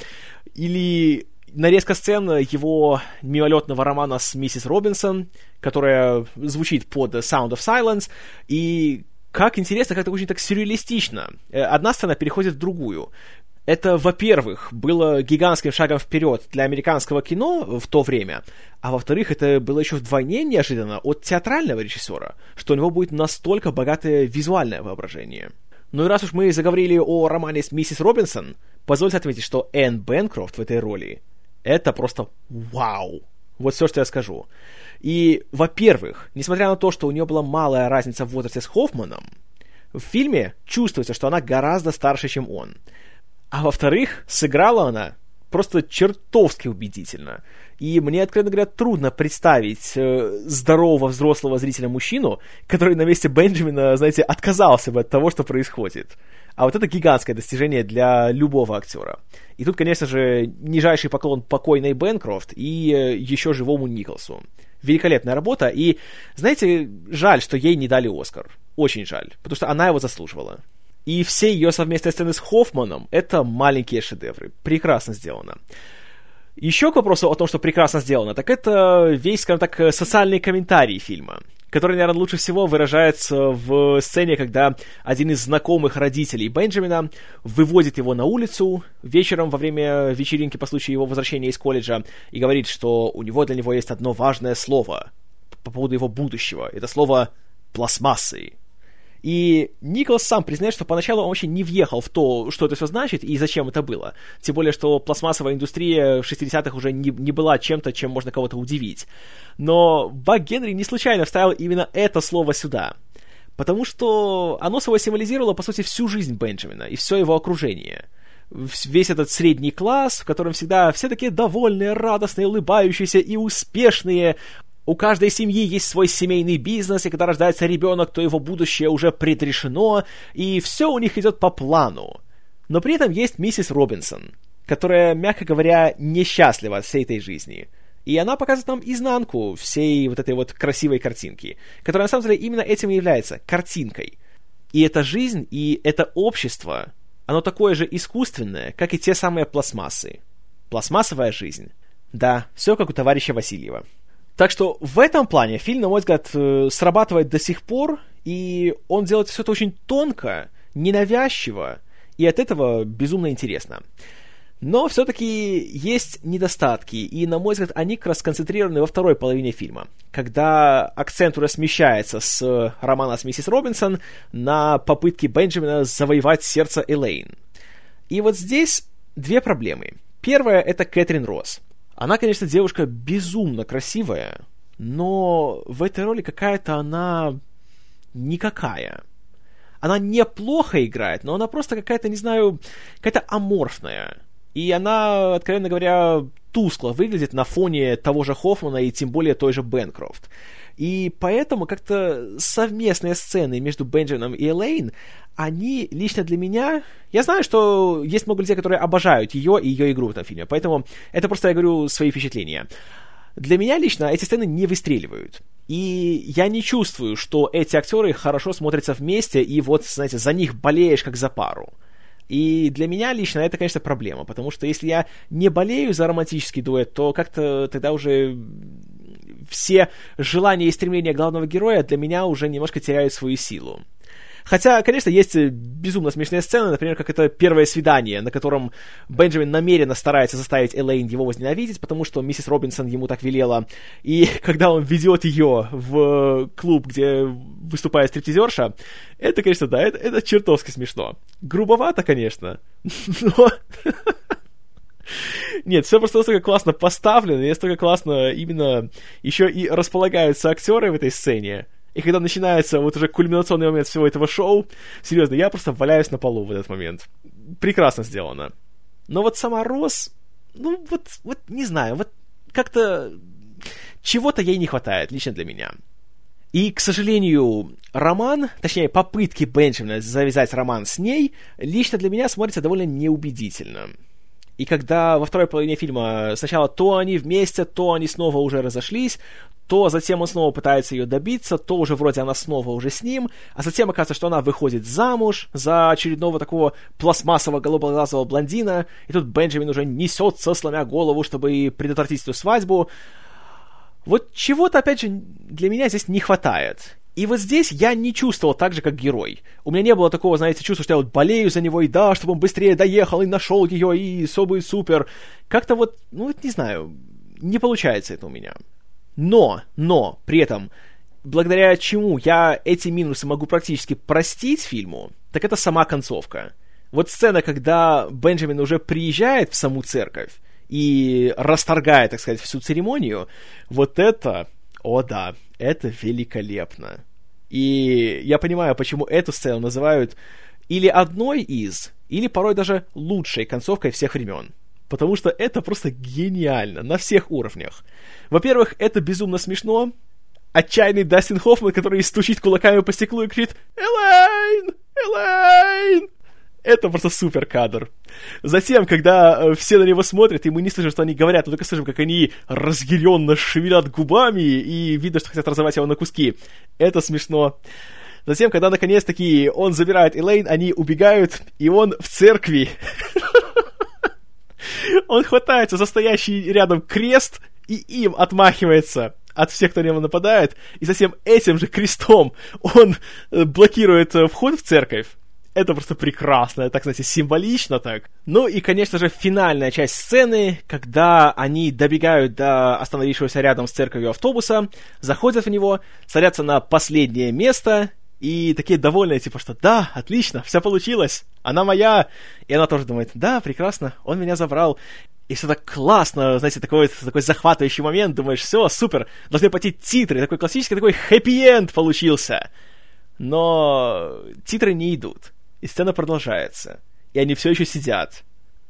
Или 0.55 1.27
нарезка 1.55 1.95
сцен 1.95 2.29
его 2.39 3.01
мимолетного 3.23 3.85
романа 3.85 4.19
с 4.19 4.35
миссис 4.35 4.67
Робинсон, 4.67 5.29
которая 5.61 6.27
звучит 6.37 6.87
под 6.87 7.15
Sound 7.15 7.51
of 7.51 7.59
Silence, 7.59 8.09
и 8.49 9.05
как 9.31 9.59
интересно, 9.59 9.95
как 9.95 10.03
это 10.03 10.11
очень 10.11 10.27
так 10.27 10.39
сюрреалистично. 10.39 11.31
Э, 11.51 11.63
одна 11.63 11.93
сцена 11.93 12.15
переходит 12.15 12.55
в 12.55 12.59
другую. 12.59 13.11
Это, 13.67 13.99
во-первых, 13.99 14.69
было 14.73 15.23
гигантским 15.23 15.71
шагом 15.71 15.99
вперед 15.99 16.43
для 16.51 16.65
американского 16.65 17.23
кино 17.23 17.79
в 17.79 17.87
то 17.87 18.03
время, 18.03 18.43
а 18.81 18.91
во-вторых, 18.91 19.31
это 19.31 19.61
было 19.61 19.81
еще 19.81 19.97
вдвойне 19.97 20.43
неожиданно 20.45 20.99
от 20.99 21.23
театрального 21.23 21.81
режиссера, 21.81 22.35
что 22.57 22.73
у 22.73 22.77
него 22.77 22.91
будет 22.91 23.13
настолько 23.13 23.71
богатое 23.71 24.25
визуальное 24.25 24.83
воображение. 24.83 25.51
Ну 25.93 26.05
и 26.05 26.09
раз 26.09 26.25
уж 26.25 26.33
мы 26.33 26.53
заговорили 26.53 26.99
о 26.99 27.29
романе 27.29 27.63
с 27.63 27.71
миссис 27.71 28.01
Робинсон, 28.01 28.57
позвольте 28.87 29.19
отметить, 29.19 29.45
что 29.45 29.69
Энн 29.73 29.99
Бенкрофт 29.99 30.59
в 30.59 30.61
этой 30.61 30.81
роли 30.81 31.21
это 31.63 31.93
просто 31.93 32.29
вау. 32.49 33.23
Вот 33.59 33.75
все, 33.75 33.87
что 33.87 34.01
я 34.01 34.05
скажу. 34.05 34.47
И, 35.01 35.45
во-первых, 35.53 36.31
несмотря 36.35 36.69
на 36.69 36.77
то, 36.77 36.91
что 36.91 37.07
у 37.07 37.11
нее 37.11 37.27
была 37.27 37.43
малая 37.43 37.89
разница 37.89 38.25
в 38.25 38.31
возрасте 38.31 38.61
с 38.61 38.67
Хоффманом, 38.67 39.25
в 39.93 40.01
фильме 40.01 40.55
чувствуется, 40.65 41.15
что 41.15 41.27
она 41.27 41.41
гораздо 41.41 41.91
старше, 41.91 42.29
чем 42.29 42.51
он. 42.51 42.77
А 43.51 43.63
во-вторых, 43.63 44.25
сыграла 44.27 44.89
она 44.89 45.17
просто 45.51 45.83
чертовски 45.83 46.69
убедительно. 46.69 47.43
И 47.79 47.99
мне, 48.01 48.23
откровенно 48.23 48.51
говоря, 48.51 48.67
трудно 48.67 49.11
представить 49.11 49.97
э, 49.97 50.43
здорового 50.45 51.09
взрослого 51.09 51.59
зрителя-мужчину, 51.59 52.39
который 52.67 52.95
на 52.95 53.05
месте 53.05 53.29
Бенджамина, 53.29 53.97
знаете, 53.97 54.23
отказался 54.23 54.93
бы 54.93 55.01
от 55.01 55.09
того, 55.09 55.31
что 55.31 55.45
происходит. 55.45 56.17
А 56.57 56.65
вот 56.65 56.77
это 56.77 56.87
гигантское 56.87 57.35
достижение 57.35 57.83
для 57.83 58.31
любого 58.33 58.77
актера. 58.77 59.19
И 59.57 59.65
тут, 59.65 59.77
конечно 59.77 60.07
же, 60.07 60.47
нижайший 60.61 61.09
поклон 61.09 61.43
покойной 61.43 61.95
Бенкрофт 61.95 62.53
и 62.55 62.93
э, 62.93 63.17
еще 63.17 63.55
живому 63.55 63.87
Николсу. 63.87 64.43
Великолепная 64.83 65.35
работа, 65.35 65.69
и, 65.69 65.99
знаете, 66.37 66.89
жаль, 67.11 67.43
что 67.43 67.57
ей 67.57 67.77
не 67.77 67.89
дали 67.89 68.09
Оскар. 68.09 68.51
Очень 68.77 69.07
жаль, 69.07 69.33
потому 69.43 69.57
что 69.57 69.69
она 69.69 69.89
его 69.89 69.99
заслуживала. 69.99 70.61
И 71.07 71.23
все 71.23 71.53
ее 71.53 71.73
совместные 71.73 72.13
сцены 72.13 72.33
с 72.33 72.39
Хоффманом— 72.39 73.09
это 73.11 73.43
маленькие 73.43 74.01
шедевры. 74.01 74.53
Прекрасно 74.63 75.15
сделано. 75.15 75.57
Еще 76.57 76.93
к 76.93 76.97
вопросу 76.97 77.31
о 77.31 77.35
том, 77.35 77.49
что 77.49 77.59
прекрасно 77.59 78.01
сделано, 78.01 78.35
так 78.35 78.51
это 78.51 79.09
весь, 79.11 79.43
скажем 79.43 79.61
так, 79.61 79.95
социальный 79.95 80.41
комментарий 80.41 80.99
фильма 80.99 81.41
который, 81.71 81.93
наверное, 81.93 82.19
лучше 82.19 82.37
всего 82.37 82.67
выражается 82.67 83.51
в 83.51 84.01
сцене, 84.01 84.37
когда 84.37 84.77
один 85.05 85.31
из 85.31 85.45
знакомых 85.45 85.97
родителей 85.97 86.49
Бенджамина 86.49 87.11
выводит 87.45 87.97
его 87.97 88.15
на 88.15 88.25
улицу 88.25 88.85
вечером 89.03 89.51
во 89.51 89.59
время 89.59 90.11
вечеринки 90.11 90.57
по 90.57 90.67
случаю 90.67 90.95
его 90.95 91.07
возвращения 91.07 91.49
из 91.49 91.59
колледжа 91.59 92.03
и 92.33 92.41
говорит, 92.41 92.67
что 92.67 93.11
у 93.11 93.23
него 93.23 93.45
для 93.45 93.55
него 93.55 93.73
есть 93.73 93.91
одно 93.91 94.13
важное 94.13 94.55
слово 94.55 95.13
по 95.63 95.71
поводу 95.71 95.95
его 95.95 96.09
будущего. 96.09 96.69
Это 96.73 96.87
слово 96.87 97.31
«пластмассы». 97.73 98.55
И 99.23 99.73
Николас 99.81 100.23
сам 100.23 100.45
признает, 100.45 100.75
что 100.75 100.85
поначалу 100.85 101.23
он 101.23 101.29
вообще 101.29 101.47
не 101.47 101.63
въехал 101.63 102.01
в 102.01 102.09
то, 102.09 102.51
что 102.51 102.67
это 102.67 102.75
все 102.75 102.87
значит 102.87 103.25
и 103.25 103.37
зачем 103.37 103.69
это 103.69 103.83
было. 103.83 104.15
Тем 104.41 104.55
более, 104.55 104.73
что 104.73 104.99
пластмассовая 104.99 105.55
индустрия 105.55 106.23
в 106.23 106.31
60-х 106.31 106.77
уже 106.77 106.93
не, 106.93 107.11
не 107.11 107.33
была 107.33 107.59
чем-то, 107.59 107.93
чем 107.93 108.11
можно 108.11 108.31
кого-то 108.31 108.57
удивить. 108.57 109.07
Но 109.59 110.09
Бак 110.09 110.45
Генри 110.45 110.73
не 110.73 110.85
случайно 110.85 111.25
вставил 111.25 111.53
именно 111.53 111.89
это 111.93 112.21
слово 112.21 112.55
сюда. 112.55 112.95
Потому 113.57 113.85
что 113.85 114.57
оно 114.61 114.81
собой 114.81 115.01
символизировало, 115.01 115.53
по 115.53 115.63
сути, 115.63 115.83
всю 115.83 116.09
жизнь 116.09 116.35
Бенджамина 116.35 116.85
и 116.85 116.97
все 116.97 117.17
его 117.17 117.35
окружение 117.35 118.09
весь 118.51 119.11
этот 119.11 119.31
средний 119.31 119.71
класс, 119.71 120.21
в 120.21 120.25
котором 120.25 120.53
всегда 120.53 120.91
все 120.93 121.09
такие 121.09 121.31
довольные, 121.31 121.93
радостные, 121.93 122.49
улыбающиеся 122.49 123.19
и 123.19 123.37
успешные, 123.37 124.37
у 124.91 124.97
каждой 124.97 125.31
семьи 125.31 125.65
есть 125.65 125.87
свой 125.87 126.09
семейный 126.09 126.57
бизнес, 126.57 127.07
и 127.07 127.11
когда 127.11 127.25
рождается 127.25 127.65
ребенок, 127.65 128.13
то 128.13 128.21
его 128.21 128.41
будущее 128.41 128.89
уже 128.89 129.13
предрешено, 129.13 130.03
и 130.35 130.59
все 130.59 130.91
у 130.91 130.99
них 130.99 131.17
идет 131.17 131.39
по 131.39 131.49
плану. 131.49 132.21
Но 132.67 132.81
при 132.81 132.97
этом 132.97 133.13
есть 133.13 133.39
миссис 133.39 133.71
Робинсон, 133.71 134.33
которая, 134.67 135.15
мягко 135.15 135.45
говоря, 135.45 135.95
несчастлива 135.97 136.79
от 136.79 136.87
всей 136.87 137.05
этой 137.05 137.21
жизни. 137.21 137.69
И 138.05 138.19
она 138.19 138.35
показывает 138.35 138.67
нам 138.67 138.83
изнанку 138.85 139.55
всей 139.55 140.09
вот 140.09 140.19
этой 140.19 140.35
вот 140.35 140.53
красивой 140.55 140.99
картинки, 140.99 141.57
которая 141.85 142.07
на 142.07 142.09
самом 142.09 142.25
деле 142.25 142.35
именно 142.35 142.63
этим 142.63 142.91
и 142.91 142.97
является, 142.97 143.41
картинкой. 143.47 144.19
И 144.73 144.83
эта 144.83 145.05
жизнь, 145.05 145.47
и 145.53 145.81
это 145.85 146.11
общество, 146.17 146.93
оно 147.27 147.43
такое 147.43 147.77
же 147.77 147.87
искусственное, 147.89 148.73
как 148.73 148.93
и 148.93 148.99
те 148.99 149.15
самые 149.15 149.47
пластмассы. 149.47 150.19
Пластмассовая 150.69 151.31
жизнь. 151.31 151.71
Да, 152.13 152.49
все 152.57 152.75
как 152.75 152.91
у 152.91 152.93
товарища 152.93 153.33
Васильева. 153.33 153.85
Так 154.41 154.51
что 154.51 154.79
в 154.81 154.99
этом 154.99 155.27
плане 155.27 155.59
фильм, 155.59 155.83
на 155.83 155.91
мой 155.91 156.01
взгляд, 156.01 156.31
э, 156.33 156.69
срабатывает 156.71 157.29
до 157.29 157.39
сих 157.39 157.61
пор, 157.61 158.01
и 158.25 158.75
он 158.89 159.05
делает 159.05 159.29
все 159.29 159.43
это 159.43 159.53
очень 159.53 159.77
тонко, 159.85 160.49
ненавязчиво, 160.75 161.81
И 162.17 162.25
от 162.27 162.39
этого 162.39 162.85
безумно 162.85 163.29
интересно. 163.29 163.83
Но 164.63 164.89
все-таки 164.89 165.59
есть 165.59 166.25
недостатки, 166.25 166.97
и, 166.97 167.27
на 167.27 167.39
мой 167.39 167.53
взгляд, 167.53 167.73
они 167.75 167.99
как 167.99 168.07
раз 168.07 168.21
сконцентрированы 168.21 168.81
во 168.81 168.87
второй 168.87 169.15
половине 169.15 169.51
фильма, 169.51 169.89
когда 170.11 170.87
акцент 170.87 171.37
уже 171.37 171.49
смещается 171.49 172.21
с 172.21 172.75
романа 172.81 173.19
с 173.19 173.25
миссис 173.25 173.47
Робинсон 173.47 174.01
на 174.33 174.79
попытки 174.79 175.27
Бенджамина 175.27 175.85
завоевать 175.85 176.43
сердце 176.45 176.83
Элейн. 176.89 177.29
И 178.09 178.23
вот 178.23 178.39
здесь 178.39 178.89
две 179.17 179.43
проблемы. 179.43 179.97
Первая— 180.23 180.61
это 180.63 180.87
Кэтрин 180.87 181.27
Росс. 181.27 181.61
Она, 182.01 182.17
конечно, 182.17 182.47
девушка 182.47 182.87
безумно 182.87 183.67
красивая, 183.67 184.41
но 184.79 185.63
в 185.67 185.83
этой 185.83 186.03
роли 186.03 186.23
какая-то 186.23 186.77
она 186.77 187.39
никакая. 188.15 189.03
Она 189.81 189.99
неплохо 189.99 190.83
играет, 190.83 191.25
но 191.25 191.35
она 191.35 191.47
просто 191.47 191.77
какая-то, 191.77 192.09
не 192.09 192.17
знаю, 192.17 192.59
какая-то 193.03 193.23
аморфная. 193.29 194.17
И 194.55 194.71
она, 194.73 195.35
откровенно 195.35 195.69
говоря, 195.69 196.25
тускло 196.53 196.93
выглядит 196.93 197.33
на 197.33 197.45
фоне 197.45 197.97
того 197.97 198.25
же 198.25 198.35
Хоффмана 198.35 198.79
и 198.79 198.91
тем 198.91 199.11
более 199.11 199.35
той 199.35 199.53
же 199.53 199.63
Бенкрофт. 199.63 200.29
И 200.77 201.13
поэтому 201.19 201.67
как-то 201.67 202.39
совместные 202.39 203.15
сцены 203.15 203.61
между 203.61 203.85
Бенджином 203.85 204.35
и 204.35 204.45
Элейн, 204.49 204.93
они 205.37 205.89
лично 205.91 206.25
для 206.25 206.37
меня... 206.37 206.83
Я 207.13 207.23
знаю, 207.23 207.43
что 207.43 208.03
есть 208.05 208.27
много 208.27 208.43
людей, 208.43 208.57
которые 208.57 208.79
обожают 208.79 209.35
ее 209.35 209.61
и 209.63 209.69
ее 209.69 209.93
игру 209.93 210.09
в 210.09 210.11
этом 210.13 210.25
фильме, 210.25 210.47
поэтому 210.47 210.85
это 211.13 211.29
просто, 211.29 211.49
я 211.49 211.55
говорю, 211.55 211.89
свои 211.89 212.11
впечатления. 212.11 212.67
Для 213.37 213.59
меня 213.59 213.79
лично 213.79 214.07
эти 214.07 214.25
сцены 214.25 214.45
не 214.47 214.67
выстреливают. 214.67 215.43
И 215.69 216.25
я 216.37 216.49
не 216.49 216.63
чувствую, 216.63 217.15
что 217.17 217.49
эти 217.53 217.77
актеры 217.77 218.13
хорошо 218.13 218.53
смотрятся 218.53 218.93
вместе, 218.93 219.43
и 219.43 219.61
вот, 219.61 219.85
знаете, 219.87 220.19
за 220.19 220.33
них 220.33 220.55
болеешь 220.55 221.05
как 221.05 221.17
за 221.17 221.29
пару. 221.29 221.69
И 222.31 222.71
для 222.71 222.87
меня 222.87 223.13
лично 223.13 223.41
это, 223.41 223.59
конечно, 223.59 223.81
проблема, 223.81 224.25
потому 224.25 224.53
что 224.53 224.65
если 224.65 224.87
я 224.87 225.07
не 225.31 225.49
болею 225.49 225.93
за 225.93 226.07
романтический 226.07 226.63
дуэт, 226.63 226.95
то 226.95 227.13
как-то 227.13 227.67
тогда 227.67 227.91
уже 227.91 228.39
все 229.49 229.89
желания 230.17 230.69
и 230.69 230.71
стремления 230.71 231.13
главного 231.13 231.49
героя 231.49 231.83
для 231.83 231.97
меня 231.97 232.27
уже 232.27 232.49
немножко 232.49 232.79
теряют 232.79 233.13
свою 233.13 233.37
силу. 233.37 233.81
Хотя, 234.45 234.83
конечно, 234.83 235.11
есть 235.11 235.37
безумно 235.37 236.11
смешные 236.11 236.43
сцены, 236.43 236.71
например, 236.71 236.97
как 236.97 237.11
это 237.11 237.29
первое 237.29 237.65
свидание, 237.67 238.21
на 238.21 238.31
котором 238.31 238.73
Бенджамин 239.09 239.51
намеренно 239.51 239.95
старается 239.95 240.37
заставить 240.37 240.75
Элейн 240.75 241.07
его 241.07 241.25
возненавидеть, 241.25 241.81
потому 241.81 242.05
что 242.05 242.23
миссис 242.23 242.49
Робинсон 242.49 242.87
ему 242.87 243.07
так 243.07 243.23
велела. 243.23 243.67
И 244.03 244.27
когда 244.43 244.71
он 244.71 244.83
ведет 244.83 245.25
ее 245.25 245.69
в 245.71 246.49
клуб, 246.57 246.87
где 246.87 247.23
выступает 247.25 248.11
стриптизерша, 248.11 248.75
это, 249.19 249.43
конечно, 249.43 249.67
да, 249.67 249.83
это, 249.83 249.99
это 249.99 250.23
чертовски 250.23 250.71
смешно. 250.71 251.19
Грубовато, 251.41 252.03
конечно, 252.03 252.61
но... 253.21 253.51
Нет, 255.65 255.87
все 255.87 255.99
просто 255.99 256.19
настолько 256.19 256.41
классно 256.41 256.73
поставлено, 256.73 257.47
настолько 257.47 257.77
классно 257.77 258.31
именно 258.31 258.91
еще 259.23 259.51
и 259.51 259.69
располагаются 259.69 260.51
актеры 260.51 260.93
в 260.93 260.95
этой 260.95 261.11
сцене, 261.11 261.67
и 261.95 262.03
когда 262.03 262.21
начинается 262.21 262.81
вот 262.81 262.97
уже 262.97 263.09
кульминационный 263.09 263.67
момент 263.67 263.89
всего 263.89 264.07
этого 264.07 264.27
шоу, 264.27 264.67
серьезно, 265.03 265.35
я 265.35 265.51
просто 265.51 265.73
валяюсь 265.73 266.11
на 266.11 266.19
полу 266.19 266.45
в 266.45 266.51
этот 266.53 266.69
момент. 266.69 267.09
Прекрасно 267.61 268.05
сделано. 268.05 268.53
Но 269.09 269.23
вот 269.23 269.37
сама 269.37 269.65
Рос, 269.65 270.13
ну 270.55 270.85
вот, 270.89 271.09
вот 271.25 271.39
не 271.49 271.65
знаю, 271.65 271.97
вот 271.97 272.09
как-то 272.53 273.13
чего-то 274.03 274.43
ей 274.43 274.57
не 274.57 274.67
хватает, 274.67 275.11
лично 275.11 275.33
для 275.33 275.45
меня. 275.45 275.73
И, 276.53 276.73
к 276.73 276.81
сожалению, 276.81 277.77
роман, 277.93 278.51
точнее, 278.61 278.89
попытки 278.89 279.45
Бенджамина 279.45 280.01
завязать 280.01 280.53
роман 280.53 280.85
с 280.85 280.99
ней, 280.99 281.33
лично 281.59 281.97
для 281.99 282.11
меня 282.11 282.29
смотрится 282.29 282.61
довольно 282.61 282.87
неубедительно. 282.87 283.89
И 284.59 284.65
когда 284.67 285.19
во 285.19 285.25
второй 285.25 285.47
половине 285.47 285.75
фильма 285.75 286.35
сначала 286.37 286.69
то 286.69 286.97
они 286.97 287.19
вместе, 287.19 287.65
то 287.65 287.95
они 287.95 288.07
снова 288.07 288.39
уже 288.39 288.61
разошлись, 288.61 289.19
то 289.71 289.89
затем 289.89 290.21
он 290.21 290.27
снова 290.27 290.51
пытается 290.51 290.97
ее 290.97 291.07
добиться, 291.07 291.57
то 291.57 291.77
уже 291.77 291.95
вроде 291.95 292.23
она 292.23 292.35
снова 292.35 292.71
уже 292.71 292.91
с 292.91 293.05
ним, 293.05 293.31
а 293.55 293.63
затем 293.63 293.89
оказывается, 293.89 294.15
что 294.15 294.27
она 294.27 294.41
выходит 294.41 294.85
замуж 294.85 295.49
за 295.53 295.93
очередного 295.93 296.41
такого 296.41 296.73
пластмассового 296.99 297.61
голубоглазого 297.61 298.25
блондина, 298.25 298.87
и 299.07 299.13
тут 299.13 299.27
Бенджамин 299.27 299.69
уже 299.69 299.85
несется, 299.85 300.55
сломя 300.55 300.85
голову, 300.85 301.23
чтобы 301.23 301.73
предотвратить 301.79 302.23
эту 302.23 302.33
свадьбу. 302.33 302.91
Вот 304.07 304.33
чего-то, 304.33 304.81
опять 304.81 305.03
же, 305.03 305.09
для 305.09 305.71
меня 305.71 305.89
здесь 305.89 306.09
не 306.09 306.19
хватает. 306.19 306.97
И 307.15 307.27
вот 307.27 307.39
здесь 307.39 307.71
я 307.71 307.95
не 307.95 308.13
чувствовал 308.13 308.55
так 308.55 308.73
же, 308.73 308.83
как 308.83 308.97
герой. 308.97 309.41
У 309.63 309.71
меня 309.71 309.85
не 309.85 309.95
было 309.95 310.11
такого, 310.11 310.37
знаете, 310.37 310.65
чувства, 310.65 310.83
что 310.83 310.95
я 310.95 310.97
вот 310.97 311.13
болею 311.13 311.49
за 311.49 311.61
него, 311.61 311.81
и 311.81 311.87
да, 311.87 312.17
чтобы 312.17 312.33
он 312.33 312.41
быстрее 312.41 312.75
доехал 312.75 313.23
и 313.23 313.27
нашел 313.27 313.67
ее, 313.67 313.97
и 313.97 314.27
все 314.27 314.47
будет 314.47 314.67
супер. 314.67 315.07
Как-то 315.47 315.77
вот, 315.77 315.97
ну, 316.11 316.35
не 316.43 316.51
знаю, 316.51 316.93
не 317.41 317.61
получается 317.61 318.15
это 318.15 318.27
у 318.27 318.31
меня. 318.31 318.55
Но, 319.23 319.65
но, 319.77 320.19
при 320.25 320.39
этом, 320.39 320.71
благодаря 321.25 321.77
чему 321.77 322.17
я 322.17 322.59
эти 322.65 322.89
минусы 322.89 323.27
могу 323.27 323.45
практически 323.45 323.93
простить 323.93 324.63
фильму, 324.63 325.13
так 325.31 325.45
это 325.45 325.57
сама 325.57 325.85
концовка. 325.85 326.55
Вот 326.91 327.11
сцена, 327.11 327.43
когда 327.43 328.09
Бенджамин 328.11 328.59
уже 328.61 328.79
приезжает 328.79 329.53
в 329.53 329.57
саму 329.57 329.83
церковь 329.83 330.31
и 330.71 331.35
расторгает, 331.37 332.13
так 332.13 332.21
сказать, 332.21 332.41
всю 332.41 332.61
церемонию, 332.61 333.29
вот 333.69 333.99
это, 333.99 334.49
о 334.83 335.03
да, 335.03 335.35
это 335.59 335.93
великолепно. 336.01 337.05
И 337.51 338.23
я 338.25 338.39
понимаю, 338.39 338.75
почему 338.75 339.05
эту 339.05 339.33
сцену 339.33 339.61
называют 339.61 340.17
или 340.71 340.87
одной 340.87 341.43
из, 341.43 341.93
или 342.09 342.27
порой 342.27 342.55
даже 342.55 342.87
лучшей 342.95 343.45
концовкой 343.45 343.91
всех 343.91 344.15
времен. 344.15 344.55
Потому 344.91 345.15
что 345.15 345.31
это 345.31 345.63
просто 345.63 345.91
гениально 345.93 346.83
на 346.83 346.99
всех 346.99 347.31
уровнях. 347.31 347.85
Во-первых, 348.29 348.75
это 348.79 349.01
безумно 349.01 349.39
смешно. 349.39 349.93
Отчаянный 350.53 351.05
Дастин 351.05 351.39
Хоффман, 351.39 351.71
который 351.73 352.03
стучит 352.03 352.41
кулаками 352.41 352.81
по 352.81 352.93
стеклу 352.93 353.23
и 353.23 353.29
кричит 353.29 353.55
«Элейн! 353.77 354.75
Элейн!» 354.97 356.09
Это 356.65 356.91
просто 356.91 357.09
супер 357.09 357.47
кадр. 357.47 357.89
Затем, 358.43 358.85
когда 358.85 359.41
э, 359.41 359.55
все 359.55 359.79
на 359.79 359.85
него 359.85 360.03
смотрят, 360.03 360.45
и 360.45 360.51
мы 360.51 360.61
не 360.61 360.71
слышим, 360.71 360.91
что 360.91 361.03
они 361.03 361.15
говорят, 361.15 361.47
мы 361.47 361.53
только 361.53 361.65
слышим, 361.65 361.85
как 361.85 362.01
они 362.01 362.33
разъяренно 362.49 363.37
шевелят 363.37 363.89
губами, 363.91 364.43
и 364.43 364.97
видно, 364.97 365.21
что 365.21 365.29
хотят 365.29 365.47
разорвать 365.47 365.77
его 365.77 365.87
на 365.87 365.95
куски. 365.95 366.37
Это 366.79 367.01
смешно. 367.01 367.61
Затем, 368.27 368.51
когда 368.51 368.71
наконец-таки 368.71 369.49
он 369.55 369.73
забирает 369.73 370.17
Элейн, 370.17 370.49
они 370.49 370.73
убегают, 370.73 371.43
и 371.59 371.69
он 371.69 371.95
в 372.01 372.09
церкви. 372.09 372.69
Он 375.09 375.25
хватается 375.25 375.77
за 375.77 375.87
стоящий 375.87 376.53
рядом 376.53 376.81
крест 376.81 377.41
и 377.69 377.77
им 377.77 378.15
отмахивается 378.17 379.15
от 379.35 379.51
всех, 379.51 379.71
кто 379.71 379.81
на 379.81 379.87
него 379.87 380.01
нападает, 380.01 380.57
и 380.81 380.85
затем 380.85 381.15
этим 381.25 381.59
же 381.59 381.67
крестом 381.67 382.33
он 382.61 382.97
э, 383.31 383.45
блокирует 383.45 384.15
э, 384.15 384.27
вход 384.27 384.59
в 384.59 384.63
церковь. 384.63 385.07
Это 385.53 385.75
просто 385.75 385.97
прекрасно, 385.97 386.71
так, 386.71 386.85
знаете, 386.85 387.03
символично 387.03 387.81
так. 387.81 388.09
Ну 388.25 388.47
и, 388.47 388.61
конечно 388.61 388.99
же, 388.99 389.09
финальная 389.09 389.73
часть 389.73 389.97
сцены, 389.97 390.61
когда 390.69 391.33
они 391.33 391.73
добегают 391.73 392.35
до 392.35 392.77
остановившегося 392.77 393.41
рядом 393.41 393.67
с 393.67 393.73
церковью 393.73 394.11
автобуса, 394.11 394.69
заходят 395.01 395.47
в 395.47 395.51
него, 395.51 395.81
садятся 396.07 396.45
на 396.45 396.61
последнее 396.61 397.33
место 397.33 397.91
и 398.21 398.53
такие 398.55 398.79
довольные, 398.79 399.19
типа, 399.19 399.39
что 399.39 399.55
да, 399.55 399.91
отлично, 399.95 400.43
все 400.43 400.61
получилось, 400.61 401.25
она 401.43 401.65
моя. 401.65 402.09
И 402.47 402.55
она 402.55 402.67
тоже 402.67 402.85
думает, 402.85 403.11
да, 403.15 403.41
прекрасно, 403.41 403.95
он 404.05 404.21
меня 404.21 404.37
забрал. 404.37 404.79
И 405.29 405.35
все 405.35 405.47
так 405.47 405.65
классно, 405.65 406.39
знаете, 406.39 406.61
такой, 406.61 406.89
такой 406.89 407.23
захватывающий 407.23 407.83
момент, 407.83 408.15
думаешь, 408.15 408.41
все, 408.41 408.69
супер, 408.69 409.07
должны 409.31 409.49
пойти 409.49 409.73
титры, 409.73 410.21
такой 410.21 410.39
классический 410.39 410.75
такой 410.75 410.93
хэппи-энд 410.93 411.73
получился. 411.73 412.51
Но 413.19 414.19
титры 414.45 414.75
не 414.75 414.95
идут 414.95 415.33
и 415.61 415.67
сцена 415.67 415.93
продолжается. 415.93 416.81
И 417.13 417.19
они 417.19 417.35
все 417.35 417.51
еще 417.51 417.65
сидят. 417.65 418.23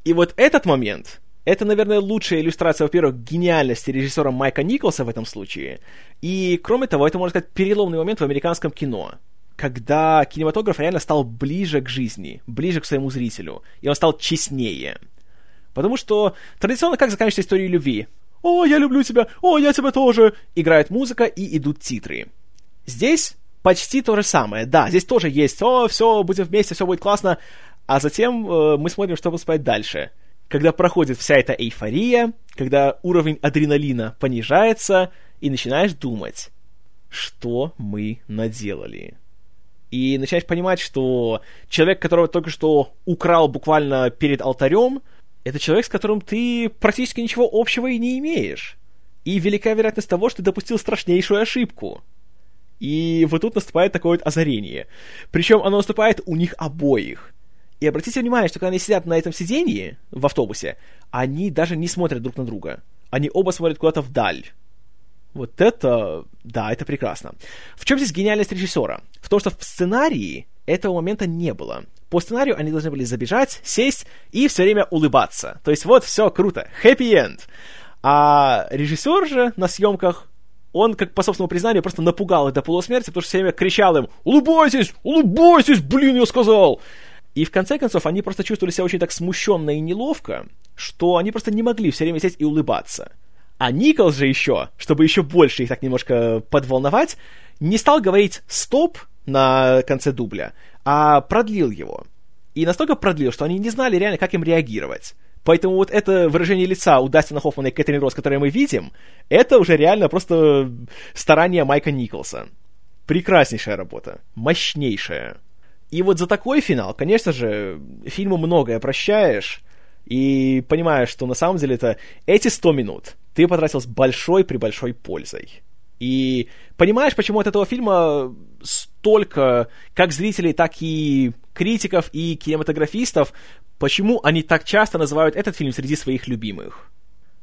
И 0.04 0.12
вот 0.12 0.32
этот 0.36 0.64
момент, 0.64 1.20
это, 1.44 1.64
наверное, 1.64 1.98
лучшая 1.98 2.40
иллюстрация, 2.40 2.84
во-первых, 2.84 3.16
гениальности 3.16 3.90
режиссера 3.90 4.30
Майка 4.30 4.62
Николса 4.62 5.04
в 5.04 5.08
этом 5.08 5.26
случае. 5.26 5.80
И, 6.20 6.60
кроме 6.62 6.86
того, 6.86 7.06
это, 7.06 7.18
можно 7.18 7.30
сказать, 7.30 7.50
переломный 7.50 7.98
момент 7.98 8.20
в 8.20 8.24
американском 8.24 8.70
кино. 8.70 9.14
Когда 9.60 10.24
кинематограф 10.24 10.80
реально 10.80 11.00
стал 11.00 11.22
ближе 11.22 11.82
к 11.82 11.88
жизни, 11.90 12.40
ближе 12.46 12.80
к 12.80 12.86
своему 12.86 13.10
зрителю. 13.10 13.62
И 13.82 13.88
он 13.88 13.94
стал 13.94 14.16
честнее. 14.16 14.96
Потому 15.74 15.98
что 15.98 16.34
традиционно 16.58 16.96
как 16.96 17.10
заканчивается 17.10 17.42
история 17.42 17.66
любви? 17.66 18.06
«О, 18.40 18.64
я 18.64 18.78
люблю 18.78 19.02
тебя! 19.02 19.26
О, 19.42 19.58
я 19.58 19.74
тебя 19.74 19.90
тоже!» 19.90 20.32
Играет 20.54 20.88
музыка 20.88 21.24
и 21.24 21.58
идут 21.58 21.78
титры. 21.80 22.28
Здесь 22.86 23.36
почти 23.60 24.00
то 24.00 24.16
же 24.16 24.22
самое. 24.22 24.64
Да, 24.64 24.88
здесь 24.88 25.04
тоже 25.04 25.28
есть, 25.28 25.60
о, 25.60 25.88
все, 25.88 26.22
будем 26.22 26.44
вместе, 26.44 26.74
все 26.74 26.86
будет 26.86 27.00
классно. 27.00 27.36
А 27.84 28.00
затем 28.00 28.50
э, 28.50 28.78
мы 28.78 28.88
смотрим, 28.88 29.18
что 29.18 29.30
будет 29.30 29.62
дальше. 29.62 30.10
Когда 30.48 30.72
проходит 30.72 31.18
вся 31.18 31.34
эта 31.34 31.52
эйфория, 31.52 32.32
когда 32.54 32.98
уровень 33.02 33.38
адреналина 33.42 34.16
понижается, 34.18 35.12
и 35.42 35.50
начинаешь 35.50 35.92
думать, 35.92 36.48
что 37.10 37.74
мы 37.76 38.20
наделали. 38.26 39.19
И 39.90 40.18
начинаешь 40.18 40.46
понимать, 40.46 40.78
что 40.80 41.42
человек, 41.68 42.00
которого 42.00 42.28
только 42.28 42.50
что 42.50 42.94
украл 43.04 43.48
буквально 43.48 44.10
перед 44.10 44.40
алтарем, 44.40 45.02
это 45.44 45.58
человек, 45.58 45.86
с 45.86 45.88
которым 45.88 46.20
ты 46.20 46.68
практически 46.68 47.20
ничего 47.20 47.48
общего 47.50 47.88
и 47.88 47.98
не 47.98 48.18
имеешь. 48.18 48.76
И 49.24 49.38
велика 49.38 49.72
вероятность 49.74 50.08
того, 50.08 50.28
что 50.28 50.38
ты 50.38 50.44
допустил 50.44 50.78
страшнейшую 50.78 51.40
ошибку. 51.40 52.02
И 52.78 53.26
вот 53.30 53.42
тут 53.42 53.54
наступает 53.54 53.92
такое 53.92 54.18
вот 54.18 54.26
озарение. 54.26 54.86
Причем 55.30 55.62
оно 55.62 55.78
наступает 55.78 56.20
у 56.24 56.36
них 56.36 56.54
обоих. 56.56 57.34
И 57.80 57.86
обратите 57.86 58.20
внимание, 58.20 58.48
что 58.48 58.58
когда 58.58 58.68
они 58.68 58.78
сидят 58.78 59.06
на 59.06 59.18
этом 59.18 59.32
сиденье 59.32 59.98
в 60.10 60.24
автобусе, 60.24 60.76
они 61.10 61.50
даже 61.50 61.76
не 61.76 61.88
смотрят 61.88 62.22
друг 62.22 62.36
на 62.36 62.44
друга. 62.44 62.82
Они 63.10 63.30
оба 63.32 63.50
смотрят 63.50 63.78
куда-то 63.78 64.02
вдаль. 64.02 64.44
Вот 65.34 65.60
это, 65.60 66.24
да, 66.42 66.72
это 66.72 66.84
прекрасно. 66.84 67.32
В 67.76 67.84
чем 67.84 67.98
здесь 67.98 68.12
гениальность 68.12 68.52
режиссера? 68.52 69.00
В 69.20 69.28
том, 69.28 69.38
что 69.38 69.50
в 69.50 69.62
сценарии 69.62 70.48
этого 70.66 70.94
момента 70.94 71.26
не 71.26 71.54
было. 71.54 71.84
По 72.08 72.20
сценарию 72.20 72.58
они 72.58 72.70
должны 72.70 72.90
были 72.90 73.04
забежать, 73.04 73.60
сесть 73.62 74.06
и 74.32 74.48
все 74.48 74.64
время 74.64 74.86
улыбаться. 74.90 75.60
То 75.64 75.70
есть 75.70 75.84
вот, 75.84 76.04
все 76.04 76.30
круто, 76.30 76.68
happy 76.82 77.12
end. 77.12 77.40
А 78.02 78.66
режиссер 78.70 79.28
же 79.28 79.52
на 79.56 79.68
съемках, 79.68 80.26
он, 80.72 80.94
как 80.94 81.14
по 81.14 81.22
собственному 81.22 81.48
признанию, 81.48 81.82
просто 81.82 82.02
напугал 82.02 82.48
их 82.48 82.54
до 82.54 82.62
полусмерти, 82.62 83.06
потому 83.06 83.22
что 83.22 83.28
все 83.28 83.38
время 83.38 83.52
кричал 83.52 83.96
им 83.96 84.08
«Улыбайтесь! 84.24 84.92
Улыбайтесь! 85.02 85.80
Блин, 85.80 86.16
я 86.16 86.26
сказал!» 86.26 86.80
И 87.34 87.44
в 87.44 87.50
конце 87.52 87.78
концов 87.78 88.06
они 88.06 88.22
просто 88.22 88.42
чувствовали 88.42 88.72
себя 88.72 88.84
очень 88.84 88.98
так 88.98 89.12
смущенно 89.12 89.70
и 89.70 89.80
неловко, 89.80 90.46
что 90.74 91.16
они 91.16 91.30
просто 91.30 91.52
не 91.52 91.62
могли 91.62 91.90
все 91.92 92.04
время 92.04 92.18
сидеть 92.18 92.36
и 92.38 92.44
улыбаться. 92.44 93.12
А 93.60 93.72
Николс 93.72 94.16
же 94.16 94.26
еще, 94.26 94.70
чтобы 94.78 95.04
еще 95.04 95.22
больше 95.22 95.64
их 95.64 95.68
так 95.68 95.82
немножко 95.82 96.40
подволновать, 96.48 97.18
не 97.60 97.76
стал 97.76 98.00
говорить 98.00 98.40
«стоп» 98.48 98.96
на 99.26 99.82
конце 99.82 100.12
дубля, 100.12 100.54
а 100.82 101.20
продлил 101.20 101.70
его. 101.70 102.06
И 102.54 102.64
настолько 102.64 102.94
продлил, 102.94 103.32
что 103.32 103.44
они 103.44 103.58
не 103.58 103.68
знали 103.68 103.98
реально, 103.98 104.16
как 104.16 104.32
им 104.32 104.42
реагировать. 104.42 105.14
Поэтому 105.44 105.74
вот 105.74 105.90
это 105.90 106.30
выражение 106.30 106.64
лица 106.64 107.00
у 107.00 107.10
Дастина 107.10 107.38
Хоффмана 107.40 107.66
и 107.66 107.70
Кэтрин 107.70 108.00
Росс, 108.00 108.14
которое 108.14 108.38
мы 108.38 108.48
видим, 108.48 108.92
это 109.28 109.58
уже 109.58 109.76
реально 109.76 110.08
просто 110.08 110.72
старание 111.12 111.64
Майка 111.64 111.92
Николса. 111.92 112.48
Прекраснейшая 113.04 113.76
работа. 113.76 114.22
Мощнейшая. 114.36 115.36
И 115.90 116.00
вот 116.00 116.18
за 116.18 116.26
такой 116.26 116.62
финал, 116.62 116.94
конечно 116.94 117.30
же, 117.30 117.78
фильму 118.06 118.38
многое 118.38 118.80
прощаешь, 118.80 119.60
и 120.06 120.64
понимаешь, 120.66 121.10
что 121.10 121.26
на 121.26 121.34
самом 121.34 121.58
деле 121.58 121.74
это 121.74 121.98
эти 122.24 122.48
100 122.48 122.72
минут 122.72 123.16
ты 123.34 123.46
потратил 123.48 123.80
с 123.80 123.86
большой 123.86 124.44
при 124.44 124.56
большой 124.56 124.94
пользой. 124.94 125.62
И 125.98 126.48
понимаешь, 126.76 127.14
почему 127.14 127.40
от 127.40 127.46
этого 127.46 127.66
фильма 127.66 128.34
столько 128.62 129.68
как 129.94 130.12
зрителей, 130.12 130.54
так 130.54 130.80
и 130.80 131.32
критиков 131.52 132.08
и 132.12 132.36
кинематографистов, 132.36 133.32
почему 133.78 134.20
они 134.22 134.42
так 134.42 134.64
часто 134.64 134.98
называют 134.98 135.36
этот 135.36 135.56
фильм 135.56 135.72
среди 135.72 135.96
своих 135.96 136.26
любимых. 136.26 136.90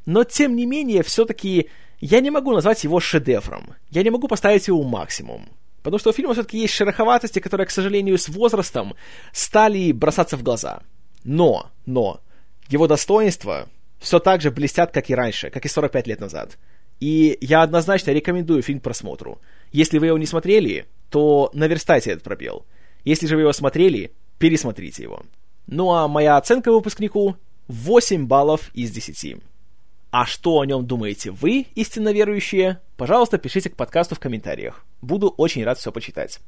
Но, 0.05 0.23
тем 0.23 0.55
не 0.55 0.65
менее, 0.65 1.03
все-таки 1.03 1.69
я 1.99 2.19
не 2.19 2.31
могу 2.31 2.51
назвать 2.51 2.83
его 2.83 2.99
шедевром. 2.99 3.75
Я 3.91 4.03
не 4.03 4.09
могу 4.09 4.27
поставить 4.27 4.67
его 4.67 4.81
максимум. 4.83 5.49
Потому 5.83 5.99
что 5.99 6.09
у 6.09 6.13
фильма 6.13 6.33
все-таки 6.33 6.59
есть 6.59 6.73
шероховатости, 6.73 7.39
которые, 7.39 7.67
к 7.67 7.71
сожалению, 7.71 8.17
с 8.17 8.27
возрастом 8.27 8.95
стали 9.31 9.91
бросаться 9.91 10.37
в 10.37 10.43
глаза. 10.43 10.81
Но, 11.23 11.71
но, 11.85 12.21
его 12.69 12.87
достоинства 12.87 13.67
все 13.99 14.19
так 14.19 14.41
же 14.41 14.51
блестят, 14.51 14.91
как 14.91 15.09
и 15.09 15.15
раньше, 15.15 15.49
как 15.49 15.65
и 15.65 15.69
45 15.69 16.07
лет 16.07 16.19
назад. 16.19 16.57
И 16.99 17.37
я 17.41 17.61
однозначно 17.61 18.11
рекомендую 18.11 18.61
фильм 18.61 18.79
к 18.79 18.83
просмотру. 18.83 19.39
Если 19.71 19.97
вы 19.97 20.07
его 20.07 20.17
не 20.17 20.25
смотрели, 20.25 20.87
то 21.09 21.49
наверстайте 21.53 22.11
этот 22.11 22.23
пробел. 22.23 22.65
Если 23.03 23.27
же 23.27 23.35
вы 23.35 23.41
его 23.41 23.53
смотрели, 23.53 24.11
пересмотрите 24.39 25.03
его. 25.03 25.21
Ну 25.67 25.93
а 25.93 26.07
моя 26.07 26.37
оценка 26.37 26.71
выпускнику 26.71 27.35
8 27.67 28.25
баллов 28.25 28.71
из 28.73 28.91
10. 28.91 29.37
А 30.09 30.25
что 30.25 30.59
о 30.59 30.65
нем 30.65 30.87
думаете 30.87 31.31
вы, 31.31 31.67
истинно 31.75 32.13
верующие? 32.13 32.79
Пожалуйста, 32.95 33.37
пишите 33.37 33.69
к 33.69 33.75
подкасту 33.75 34.15
в 34.15 34.19
комментариях. 34.19 34.85
Буду 35.01 35.27
очень 35.37 35.63
рад 35.63 35.77
все 35.77 35.91
почитать. 35.91 36.39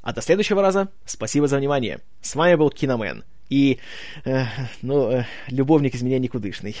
А 0.00 0.12
до 0.12 0.22
следующего 0.22 0.62
раза 0.62 0.88
спасибо 1.04 1.46
за 1.46 1.58
внимание. 1.58 2.00
С 2.22 2.34
вами 2.34 2.54
был 2.54 2.70
Киномен. 2.70 3.24
И, 3.52 3.80
э, 4.24 4.44
ну, 4.80 5.10
э, 5.10 5.24
любовник 5.48 5.94
из 5.94 6.00
меня 6.00 6.18
никудышный. 6.18 6.74